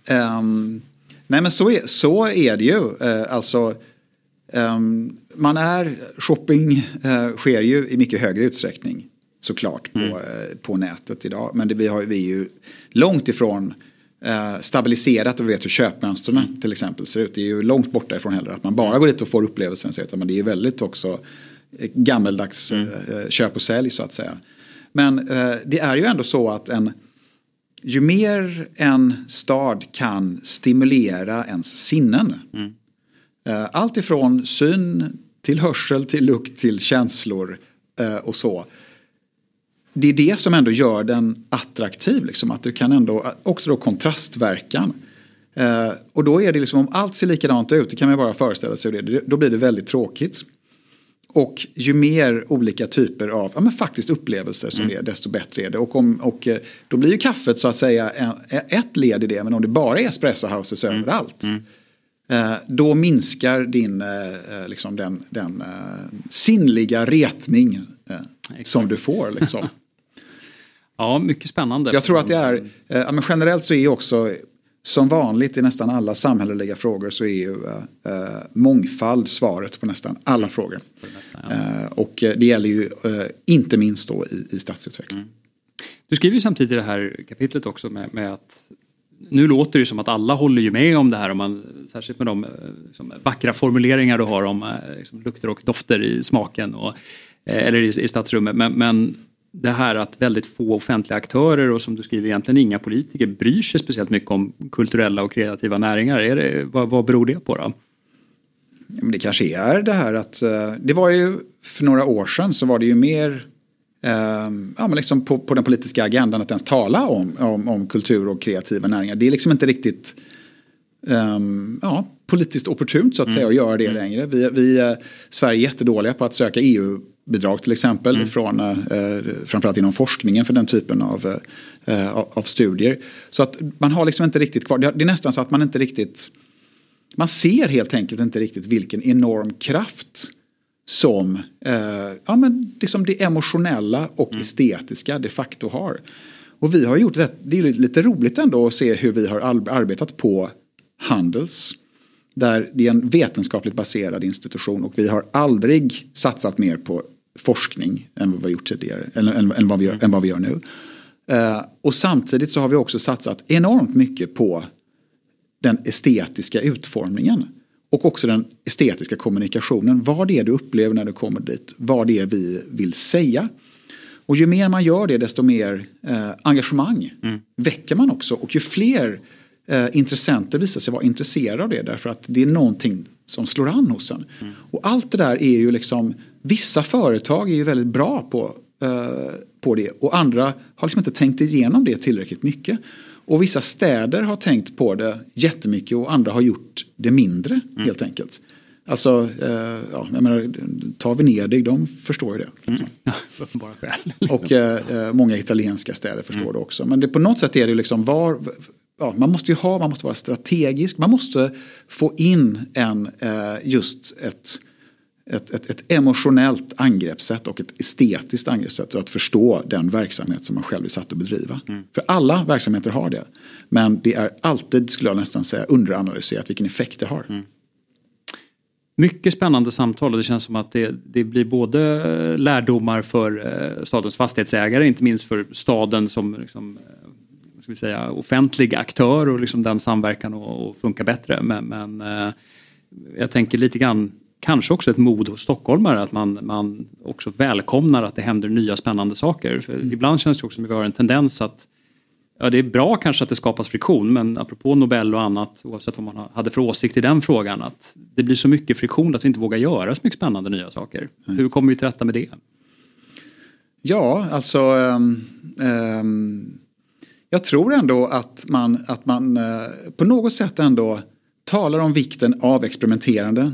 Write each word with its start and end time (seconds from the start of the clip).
um, 0.09 0.81
nej 1.27 1.41
men 1.41 1.51
så 1.51 1.69
är, 1.69 1.81
så 1.85 2.27
är 2.27 2.57
det 2.57 2.63
ju. 2.63 2.79
Uh, 2.79 3.33
alltså, 3.33 3.75
um, 4.53 5.17
man 5.35 5.57
är, 5.57 5.95
shopping 6.17 6.71
uh, 7.05 7.35
sker 7.37 7.61
ju 7.61 7.87
i 7.87 7.97
mycket 7.97 8.21
högre 8.21 8.43
utsträckning 8.43 9.05
såklart 9.41 9.93
på, 9.93 9.99
mm. 9.99 10.13
uh, 10.13 10.21
på 10.61 10.77
nätet 10.77 11.25
idag. 11.25 11.51
Men 11.53 11.67
det, 11.67 11.75
vi, 11.75 11.87
har, 11.87 12.01
vi 12.03 12.15
är 12.15 12.27
ju 12.27 12.49
långt 12.91 13.27
ifrån 13.27 13.73
eh, 14.23 14.59
stabiliserat 14.59 15.39
och 15.39 15.49
vet 15.49 15.65
hur 15.65 15.69
köpmönstren 15.69 16.37
mm. 16.37 16.61
till 16.61 16.71
exempel 16.71 17.05
ser 17.05 17.19
ut. 17.19 17.35
Det 17.35 17.41
är 17.41 17.45
ju 17.45 17.61
långt 17.61 17.91
borta 17.91 18.15
ifrån 18.15 18.33
heller 18.33 18.51
att 18.51 18.63
man 18.63 18.75
bara 18.75 18.99
går 18.99 19.07
dit 19.07 19.21
och 19.21 19.27
får 19.27 19.43
upplevelsen. 19.43 20.07
Men 20.13 20.27
det 20.27 20.39
är 20.39 20.43
väldigt 20.43 20.81
också 20.81 21.19
eh, 21.79 21.89
gammeldags 21.93 22.71
mm. 22.71 22.87
eh, 22.87 23.29
köp 23.29 23.55
och 23.55 23.61
sälj 23.61 23.89
så 23.89 24.03
att 24.03 24.13
säga. 24.13 24.37
Men 24.91 25.19
eh, 25.19 25.55
det 25.65 25.79
är 25.79 25.95
ju 25.97 26.03
ändå 26.03 26.23
så 26.23 26.49
att 26.49 26.69
en, 26.69 26.91
ju 27.83 28.01
mer 28.01 28.67
en 28.75 29.13
stad 29.27 29.85
kan 29.91 30.39
stimulera 30.43 31.45
ens 31.45 31.85
sinnen. 31.87 32.33
Mm. 32.53 32.73
Eh, 33.45 33.69
allt 33.73 33.97
ifrån 33.97 34.45
syn 34.45 35.17
till 35.41 35.59
hörsel 35.59 36.05
till 36.05 36.25
lukt 36.25 36.59
till 36.59 36.79
känslor 36.79 37.57
och 38.23 38.35
så 38.35 38.65
det 39.93 40.07
är 40.07 40.13
det 40.13 40.39
som 40.39 40.53
ändå 40.53 40.71
gör 40.71 41.03
den 41.03 41.43
attraktiv. 41.49 42.25
Liksom, 42.25 42.51
att 42.51 42.63
du 42.63 42.71
kan 42.71 42.91
ändå, 42.91 43.33
också 43.43 43.69
då 43.69 43.77
kontrastverkan. 43.77 44.93
Eh, 45.53 45.91
och 46.13 46.23
då 46.23 46.41
är 46.41 46.51
det 46.51 46.59
liksom 46.59 46.79
om 46.79 46.87
allt 46.91 47.15
ser 47.15 47.27
likadant 47.27 47.71
ut, 47.71 47.89
det 47.89 47.95
kan 47.95 48.09
man 48.09 48.17
bara 48.17 48.33
föreställa 48.33 48.77
sig 48.77 48.91
det, 48.91 49.21
då 49.27 49.37
blir 49.37 49.49
det 49.49 49.57
väldigt 49.57 49.87
tråkigt. 49.87 50.41
Och 51.27 51.67
ju 51.73 51.93
mer 51.93 52.45
olika 52.51 52.87
typer 52.87 53.27
av 53.27 53.51
ja, 53.55 53.61
men 53.61 53.71
faktiskt 53.71 54.09
upplevelser 54.09 54.69
som 54.69 54.81
mm. 54.81 54.93
det 54.93 54.99
är, 54.99 55.03
desto 55.03 55.29
bättre 55.29 55.61
är 55.61 55.69
det. 55.69 55.77
Och, 55.77 55.95
om, 55.95 56.15
och 56.15 56.47
eh, 56.47 56.57
då 56.87 56.97
blir 56.97 57.11
ju 57.11 57.17
kaffet 57.17 57.59
så 57.59 57.67
att 57.67 57.75
säga 57.75 58.09
en, 58.09 58.33
ett 58.67 58.97
led 58.97 59.23
i 59.23 59.27
det, 59.27 59.43
men 59.43 59.53
om 59.53 59.61
det 59.61 59.67
bara 59.67 59.99
är 59.99 60.07
espresso 60.07 60.47
houses 60.47 60.83
mm. 60.83 61.01
överallt. 61.01 61.43
Mm. 61.43 61.63
Eh, 62.29 62.57
då 62.67 62.95
minskar 62.95 63.61
din, 63.63 64.01
eh, 64.01 64.67
liksom 64.67 64.95
den, 64.95 65.23
den 65.29 65.63
sinnliga 66.29 67.05
retning 67.05 67.79
som 68.63 68.87
du 68.87 68.97
får. 68.97 69.31
Liksom. 69.31 69.67
Ja, 70.97 71.19
mycket 71.19 71.49
spännande. 71.49 71.93
Jag 71.93 72.03
tror 72.03 72.19
att 72.19 72.27
det 72.27 72.35
är, 72.35 72.53
eh, 72.87 73.11
men 73.11 73.23
generellt 73.29 73.65
så 73.65 73.73
är 73.73 73.87
också 73.87 74.31
som 74.85 75.07
vanligt 75.07 75.57
i 75.57 75.61
nästan 75.61 75.89
alla 75.89 76.15
samhälleliga 76.15 76.75
frågor 76.75 77.09
så 77.09 77.25
är 77.25 77.33
ju 77.33 77.53
eh, 78.05 78.11
mångfald 78.53 79.27
svaret 79.27 79.79
på 79.79 79.85
nästan 79.85 80.17
alla 80.23 80.49
frågor. 80.49 80.79
Nästan, 81.15 81.41
ja. 81.49 81.55
eh, 81.55 81.91
och 81.91 82.13
det 82.15 82.45
gäller 82.45 82.69
ju 82.69 82.83
eh, 82.83 83.25
inte 83.45 83.77
minst 83.77 84.07
då 84.07 84.25
i, 84.31 84.55
i 84.55 84.59
stadsutveckling. 84.59 85.19
Mm. 85.19 85.31
Du 86.09 86.15
skriver 86.15 86.33
ju 86.33 86.41
samtidigt 86.41 86.71
i 86.71 86.75
det 86.75 86.81
här 86.81 87.25
kapitlet 87.29 87.65
också 87.65 87.89
med, 87.89 88.13
med, 88.13 88.33
att 88.33 88.63
nu 89.29 89.47
låter 89.47 89.79
det 89.79 89.85
som 89.85 89.99
att 89.99 90.07
alla 90.07 90.33
håller 90.33 90.61
ju 90.61 90.71
med 90.71 90.97
om 90.97 91.09
det 91.09 91.17
här, 91.17 91.29
om 91.29 91.37
man, 91.37 91.63
särskilt 91.87 92.19
med 92.19 92.27
de 92.27 92.45
liksom, 92.87 93.13
vackra 93.23 93.53
formuleringar 93.53 94.17
du 94.17 94.23
har 94.23 94.43
om 94.43 94.65
liksom, 94.97 95.21
lukter 95.21 95.49
och 95.49 95.61
dofter 95.65 96.07
i 96.07 96.23
smaken 96.23 96.75
och, 96.75 96.93
eh, 97.45 97.67
eller 97.67 97.81
i, 97.81 97.87
i 97.87 98.07
stadsrummet. 98.07 98.55
Men, 98.55 98.73
men 98.73 99.15
det 99.55 99.71
här 99.71 99.95
att 99.95 100.21
väldigt 100.21 100.45
få 100.45 100.75
offentliga 100.75 101.17
aktörer 101.17 101.71
och 101.71 101.81
som 101.81 101.95
du 101.95 102.03
skriver 102.03 102.27
egentligen 102.27 102.57
inga 102.57 102.79
politiker 102.79 103.25
bryr 103.25 103.61
sig 103.61 103.79
speciellt 103.79 104.09
mycket 104.09 104.31
om 104.31 104.53
kulturella 104.71 105.23
och 105.23 105.31
kreativa 105.31 105.77
näringar. 105.77 106.19
Är 106.19 106.35
det, 106.35 106.65
vad, 106.65 106.89
vad 106.89 107.05
beror 107.05 107.25
det 107.25 107.39
på 107.39 107.55
då? 107.55 107.73
Det 108.87 109.19
kanske 109.19 109.45
är 109.45 109.81
det 109.81 109.93
här 109.93 110.13
att 110.13 110.41
eh, 110.41 110.73
det 110.79 110.93
var 110.93 111.09
ju 111.09 111.37
för 111.65 111.83
några 111.83 112.05
år 112.05 112.25
sedan 112.25 112.53
så 112.53 112.65
var 112.65 112.79
det 112.79 112.85
ju 112.85 112.95
mer 112.95 113.47
eh, 114.03 114.11
ja, 114.77 114.87
men 114.87 114.95
liksom 114.95 115.25
på, 115.25 115.39
på 115.39 115.53
den 115.53 115.63
politiska 115.63 116.03
agendan 116.03 116.41
att 116.41 116.51
ens 116.51 116.63
tala 116.63 117.07
om, 117.07 117.37
om, 117.39 117.67
om 117.67 117.87
kultur 117.87 118.27
och 118.27 118.41
kreativa 118.41 118.87
näringar. 118.87 119.15
Det 119.15 119.27
är 119.27 119.31
liksom 119.31 119.51
inte 119.51 119.65
riktigt 119.65 120.15
um, 121.07 121.79
ja, 121.81 122.07
politiskt 122.27 122.67
opportunt 122.67 123.15
så 123.15 123.21
att 123.21 123.27
mm. 123.27 123.35
säga 123.35 123.47
att 123.47 123.55
göra 123.55 123.77
det 123.77 123.85
mm. 123.85 123.97
längre. 123.97 124.25
Vi, 124.25 124.49
vi, 124.51 124.79
eh, 124.79 124.93
Sverige 125.29 125.59
är 125.59 125.61
jättedåliga 125.61 126.13
på 126.13 126.25
att 126.25 126.33
söka 126.33 126.59
EU 126.59 127.01
bidrag 127.25 127.63
till 127.63 127.71
exempel. 127.71 128.15
Mm. 128.15 128.27
Från, 128.27 128.59
eh, 128.59 129.45
framförallt 129.45 129.77
inom 129.77 129.93
forskningen 129.93 130.45
för 130.45 130.53
den 130.53 130.65
typen 130.65 131.01
av, 131.01 131.39
eh, 131.85 132.17
av 132.17 132.41
studier. 132.41 132.99
Så 133.29 133.43
att 133.43 133.57
man 133.77 133.91
har 133.91 134.05
liksom 134.05 134.23
inte 134.23 134.39
riktigt 134.39 134.65
kvar, 134.65 134.77
det 134.77 135.03
är 135.03 135.05
nästan 135.05 135.33
så 135.33 135.41
att 135.41 135.51
man 135.51 135.61
inte 135.61 135.79
riktigt, 135.79 136.31
man 137.15 137.27
ser 137.27 137.67
helt 137.67 137.93
enkelt 137.93 138.21
inte 138.21 138.39
riktigt 138.39 138.65
vilken 138.65 139.03
enorm 139.03 139.53
kraft 139.53 140.27
som 140.85 141.35
eh, 141.65 141.73
ja, 142.25 142.35
men 142.35 142.73
liksom 142.81 143.05
det 143.05 143.23
emotionella 143.23 144.09
och 144.15 144.31
mm. 144.31 144.41
estetiska 144.41 145.19
de 145.19 145.29
facto 145.29 145.69
har. 145.69 145.99
Och 146.59 146.75
vi 146.75 146.85
har 146.85 146.97
gjort 146.97 147.13
det, 147.13 147.31
det 147.41 147.59
är 147.59 147.63
lite 147.63 148.01
roligt 148.01 148.37
ändå 148.37 148.67
att 148.67 148.73
se 148.73 148.93
hur 148.93 149.11
vi 149.11 149.27
har 149.27 149.39
arbetat 149.39 150.17
på 150.17 150.49
Handels 150.97 151.73
där 152.33 152.69
det 152.73 152.87
är 152.87 152.91
en 152.91 153.09
vetenskapligt 153.09 153.73
baserad 153.73 154.23
institution 154.23 154.83
och 154.83 154.93
vi 154.95 155.07
har 155.07 155.25
aldrig 155.33 156.09
satsat 156.13 156.57
mer 156.57 156.77
på 156.77 157.03
forskning 157.39 158.09
än 158.15 158.31
vad 158.31 158.39
vi 158.39 158.43
har 158.43 158.51
gjort 158.51 158.65
tidigare. 158.65 159.09
Eller, 159.13 159.33
än, 159.33 159.51
än, 159.51 159.67
vad, 159.67 159.79
vi 159.79 159.85
gör, 159.85 159.97
än 160.01 160.11
vad 160.11 160.21
vi 160.21 160.27
gör 160.27 160.39
nu. 160.39 160.59
Eh, 161.27 161.61
och 161.81 161.95
samtidigt 161.95 162.51
så 162.51 162.59
har 162.59 162.67
vi 162.67 162.75
också 162.75 162.99
satsat 162.99 163.43
enormt 163.51 163.95
mycket 163.95 164.35
på 164.35 164.63
den 165.61 165.77
estetiska 165.85 166.61
utformningen. 166.61 167.45
Och 167.91 168.05
också 168.05 168.27
den 168.27 168.45
estetiska 168.65 169.15
kommunikationen. 169.15 170.03
Vad 170.03 170.27
det 170.27 170.39
är 170.39 170.43
du 170.43 170.51
upplever 170.51 170.95
när 170.95 171.05
du 171.05 171.13
kommer 171.13 171.39
dit. 171.39 171.73
Vad 171.77 172.07
det 172.07 172.19
är 172.19 172.25
vi 172.25 172.61
vill 172.71 172.93
säga. 172.93 173.49
Och 174.25 174.35
ju 174.35 174.45
mer 174.45 174.69
man 174.69 174.83
gör 174.83 175.07
det 175.07 175.17
desto 175.17 175.43
mer 175.43 175.85
eh, 176.07 176.29
engagemang 176.41 177.13
mm. 177.23 177.39
väcker 177.57 177.95
man 177.95 178.11
också. 178.11 178.35
Och 178.35 178.55
ju 178.55 178.61
fler 178.61 179.21
eh, 179.67 179.87
intressenter 179.93 180.59
visar 180.59 180.81
sig 180.81 180.91
vara 180.91 181.03
intresserade 181.03 181.63
av 181.63 181.69
det 181.69 181.81
därför 181.81 182.09
att 182.09 182.23
det 182.27 182.41
är 182.41 182.45
någonting 182.45 183.05
som 183.25 183.47
slår 183.47 183.69
an 183.69 183.91
hos 183.91 184.11
en. 184.11 184.25
Mm. 184.41 184.53
Och 184.71 184.79
allt 184.83 185.11
det 185.11 185.17
där 185.17 185.43
är 185.43 185.57
ju 185.57 185.71
liksom, 185.71 186.13
vissa 186.41 186.83
företag 186.83 187.49
är 187.49 187.55
ju 187.55 187.63
väldigt 187.63 187.87
bra 187.87 188.27
på, 188.31 188.55
eh, 188.81 189.33
på 189.61 189.75
det 189.75 189.89
och 189.89 190.17
andra 190.17 190.53
har 190.75 190.87
liksom 190.87 190.99
inte 190.99 191.11
tänkt 191.11 191.41
igenom 191.41 191.83
det 191.83 191.97
tillräckligt 191.97 192.43
mycket. 192.43 192.79
Och 193.25 193.41
vissa 193.41 193.61
städer 193.61 194.21
har 194.21 194.35
tänkt 194.35 194.77
på 194.77 194.95
det 194.95 195.19
jättemycket 195.33 195.97
och 195.97 196.13
andra 196.13 196.31
har 196.31 196.41
gjort 196.41 196.85
det 196.95 197.11
mindre 197.11 197.59
mm. 197.75 197.85
helt 197.85 198.01
enkelt. 198.01 198.41
Alltså, 198.85 199.29
eh, 199.41 199.79
ja, 199.91 200.07
jag 200.13 200.23
menar, 200.23 200.51
ta 200.97 201.13
Venedig, 201.13 201.63
de 201.63 201.87
förstår 201.87 202.37
ju 202.37 202.43
det. 202.43 202.49
Mm. 202.65 202.85
Och 204.29 204.51
eh, 204.51 205.07
eh, 205.07 205.13
många 205.13 205.37
italienska 205.37 205.93
städer 205.93 206.23
förstår 206.23 206.41
mm. 206.41 206.53
det 206.53 206.59
också. 206.59 206.85
Men 206.85 206.99
det, 206.99 207.07
på 207.07 207.19
något 207.19 207.39
sätt 207.39 207.55
är 207.55 207.67
det 207.67 207.75
liksom 207.75 208.05
var, 208.05 208.39
ja, 208.99 209.13
man 209.17 209.31
måste 209.31 209.51
ju 209.51 209.55
ha, 209.55 209.79
man 209.79 209.89
måste 209.89 210.05
vara 210.05 210.15
strategisk, 210.15 210.97
man 210.97 211.09
måste 211.09 211.51
få 211.87 212.13
in 212.17 212.59
en, 212.73 213.09
eh, 213.19 213.55
just 213.63 214.17
ett, 214.17 214.59
ett, 215.29 215.49
ett, 215.49 215.69
ett, 215.69 215.91
emotionellt 215.91 216.73
angreppssätt 216.75 217.47
och 217.47 217.59
ett 217.59 217.81
estetiskt 217.81 218.47
angreppssätt. 218.47 218.93
Och 218.93 219.01
att 219.01 219.09
förstå 219.09 219.63
den 219.65 219.89
verksamhet 219.89 220.45
som 220.45 220.55
man 220.55 220.63
själv 220.63 220.85
är 220.85 220.89
satt 220.89 221.11
att 221.11 221.17
bedriva. 221.17 221.61
Mm. 221.67 221.83
För 221.95 222.03
alla 222.07 222.43
verksamheter 222.43 222.91
har 222.91 223.09
det. 223.09 223.25
Men 223.69 223.99
det 224.03 224.13
är 224.13 224.29
alltid, 224.41 224.89
skulle 224.89 225.09
jag 225.09 225.17
nästan 225.17 225.43
säga, 225.43 225.63
underanalyserat 225.63 226.49
vilken 226.49 226.65
effekt 226.65 226.99
det 226.99 227.05
har. 227.05 227.25
Mm. 227.29 227.43
Mycket 228.95 229.33
spännande 229.33 229.71
samtal 229.71 230.11
och 230.11 230.17
det 230.17 230.23
känns 230.23 230.43
som 230.43 230.55
att 230.55 230.71
det, 230.71 230.95
det 231.05 231.23
blir 231.23 231.45
både 231.45 232.37
lärdomar 232.37 233.01
för 233.01 233.45
eh, 233.45 233.83
stadens 233.83 234.15
fastighetsägare, 234.15 234.87
inte 234.87 235.03
minst 235.03 235.25
för 235.25 235.45
staden 235.51 236.09
som 236.09 236.35
liksom, 236.41 236.77
eh, 236.77 237.02
ska 237.63 237.71
vi 237.71 237.75
säga, 237.75 238.11
offentlig 238.11 238.75
aktör 238.75 239.29
och 239.29 239.39
liksom 239.39 239.63
den 239.63 239.79
samverkan 239.79 240.33
och, 240.33 240.69
och 240.69 240.77
funkar 240.77 241.03
bättre. 241.03 241.41
Men, 241.41 241.65
men 241.65 242.01
eh, 242.01 242.33
jag 243.17 243.31
tänker 243.31 243.57
lite 243.57 243.79
grann 243.79 244.11
kanske 244.39 244.73
också 244.73 244.91
ett 244.91 244.97
mod 244.97 245.29
hos 245.29 245.41
stockholmare 245.41 246.01
att 246.01 246.11
man, 246.11 246.39
man 246.41 246.87
också 247.03 247.33
välkomnar 247.37 248.03
att 248.03 248.15
det 248.15 248.21
händer 248.21 248.49
nya 248.49 248.77
spännande 248.77 249.15
saker. 249.15 249.59
För 249.59 249.73
mm. 249.73 249.93
Ibland 249.93 250.19
känns 250.19 250.37
det 250.37 250.45
också 250.45 250.55
som 250.55 250.65
att 250.65 250.69
vi 250.69 250.75
har 250.75 250.83
en 250.83 250.91
tendens 250.91 251.41
att 251.41 251.67
Ja, 252.39 252.49
det 252.49 252.57
är 252.57 252.63
bra 252.63 252.95
kanske 252.95 253.23
att 253.23 253.29
det 253.29 253.35
skapas 253.35 253.67
friktion 253.67 254.13
men 254.13 254.37
apropå 254.37 254.75
Nobel 254.75 255.15
och 255.15 255.21
annat 255.21 255.61
oavsett 255.63 255.97
vad 255.97 256.15
man 256.15 256.27
hade 256.33 256.49
för 256.49 256.61
åsikt 256.61 256.97
i 256.97 257.01
den 257.01 257.21
frågan 257.21 257.61
att 257.61 257.97
det 258.15 258.23
blir 258.23 258.35
så 258.35 258.47
mycket 258.47 258.77
friktion 258.77 259.15
att 259.15 259.23
vi 259.23 259.27
inte 259.27 259.39
vågar 259.39 259.57
göra 259.57 259.95
så 259.95 260.01
mycket 260.03 260.17
spännande 260.17 260.49
nya 260.49 260.71
saker. 260.71 261.09
Mm. 261.27 261.37
Hur 261.37 261.49
kommer 261.49 261.69
vi 261.69 261.75
till 261.75 261.87
rätta 261.87 262.05
med 262.05 262.13
det? 262.13 262.29
Ja, 263.81 264.27
alltså 264.31 264.59
um, 264.73 265.25
um, 265.59 266.57
jag 267.33 267.43
tror 267.43 267.73
ändå 267.73 268.05
att 268.05 268.45
man, 268.47 268.85
att 268.87 269.05
man 269.05 269.37
eh, 269.37 269.67
på 269.97 270.05
något 270.05 270.33
sätt 270.33 270.59
ändå 270.59 271.01
talar 271.43 271.79
om 271.79 271.93
vikten 271.93 272.39
av 272.41 272.65
experimenterande 272.65 273.51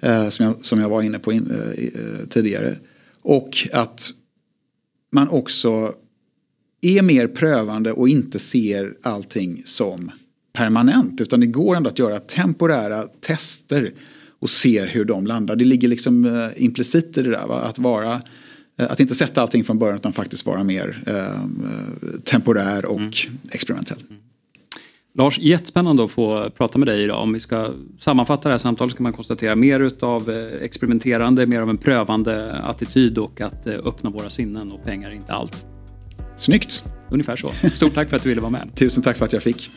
eh, 0.00 0.28
som, 0.28 0.46
jag, 0.46 0.64
som 0.64 0.80
jag 0.80 0.88
var 0.88 1.02
inne 1.02 1.18
på 1.18 1.32
in, 1.32 1.50
eh, 1.50 2.26
tidigare. 2.28 2.76
Och 3.22 3.68
att 3.72 4.10
man 5.12 5.28
också 5.28 5.94
är 6.80 7.02
mer 7.02 7.26
prövande 7.26 7.92
och 7.92 8.08
inte 8.08 8.38
ser 8.38 8.94
allting 9.02 9.62
som 9.64 10.10
permanent. 10.52 11.20
Utan 11.20 11.40
det 11.40 11.46
går 11.46 11.76
ändå 11.76 11.90
att 11.90 11.98
göra 11.98 12.18
temporära 12.18 13.02
tester 13.20 13.92
och 14.38 14.50
se 14.50 14.84
hur 14.84 15.04
de 15.04 15.26
landar. 15.26 15.56
Det 15.56 15.64
ligger 15.64 15.88
liksom 15.88 16.50
implicit 16.56 17.18
i 17.18 17.22
det 17.22 17.30
där. 17.30 17.46
Va? 17.46 17.60
Att, 17.60 17.78
vara, 17.78 18.20
att 18.76 19.00
inte 19.00 19.14
sätta 19.14 19.42
allting 19.42 19.64
från 19.64 19.78
början 19.78 19.96
utan 19.96 20.12
faktiskt 20.12 20.46
vara 20.46 20.64
mer 20.64 21.02
uh, 21.08 22.20
temporär 22.24 22.84
och 22.84 22.98
mm. 22.98 23.12
experimentell. 23.50 24.04
Mm. 24.10 24.22
Lars, 25.14 25.38
jättespännande 25.38 26.04
att 26.04 26.10
få 26.10 26.50
prata 26.50 26.78
med 26.78 26.88
dig 26.88 27.02
idag. 27.04 27.22
Om 27.22 27.32
vi 27.32 27.40
ska 27.40 27.70
sammanfatta 27.98 28.48
det 28.48 28.52
här 28.52 28.58
samtalet 28.58 28.96
kan 28.96 29.02
man 29.02 29.12
konstatera 29.12 29.56
mer 29.56 29.80
utav 29.80 30.30
experimenterande, 30.62 31.46
mer 31.46 31.62
av 31.62 31.70
en 31.70 31.78
prövande 31.78 32.52
attityd 32.52 33.18
och 33.18 33.40
att 33.40 33.66
öppna 33.66 34.10
våra 34.10 34.30
sinnen 34.30 34.72
och 34.72 34.84
pengar 34.84 35.10
är 35.10 35.14
inte 35.14 35.32
allt. 35.32 35.66
Snyggt! 36.36 36.84
Ungefär 37.10 37.36
så. 37.36 37.52
Stort 37.74 37.94
tack 37.94 38.08
för 38.08 38.16
att 38.16 38.22
du 38.22 38.28
ville 38.28 38.40
vara 38.40 38.50
med. 38.50 38.70
Tusen 38.74 39.02
tack 39.02 39.16
för 39.16 39.24
att 39.24 39.32
jag 39.32 39.42
fick. 39.42 39.70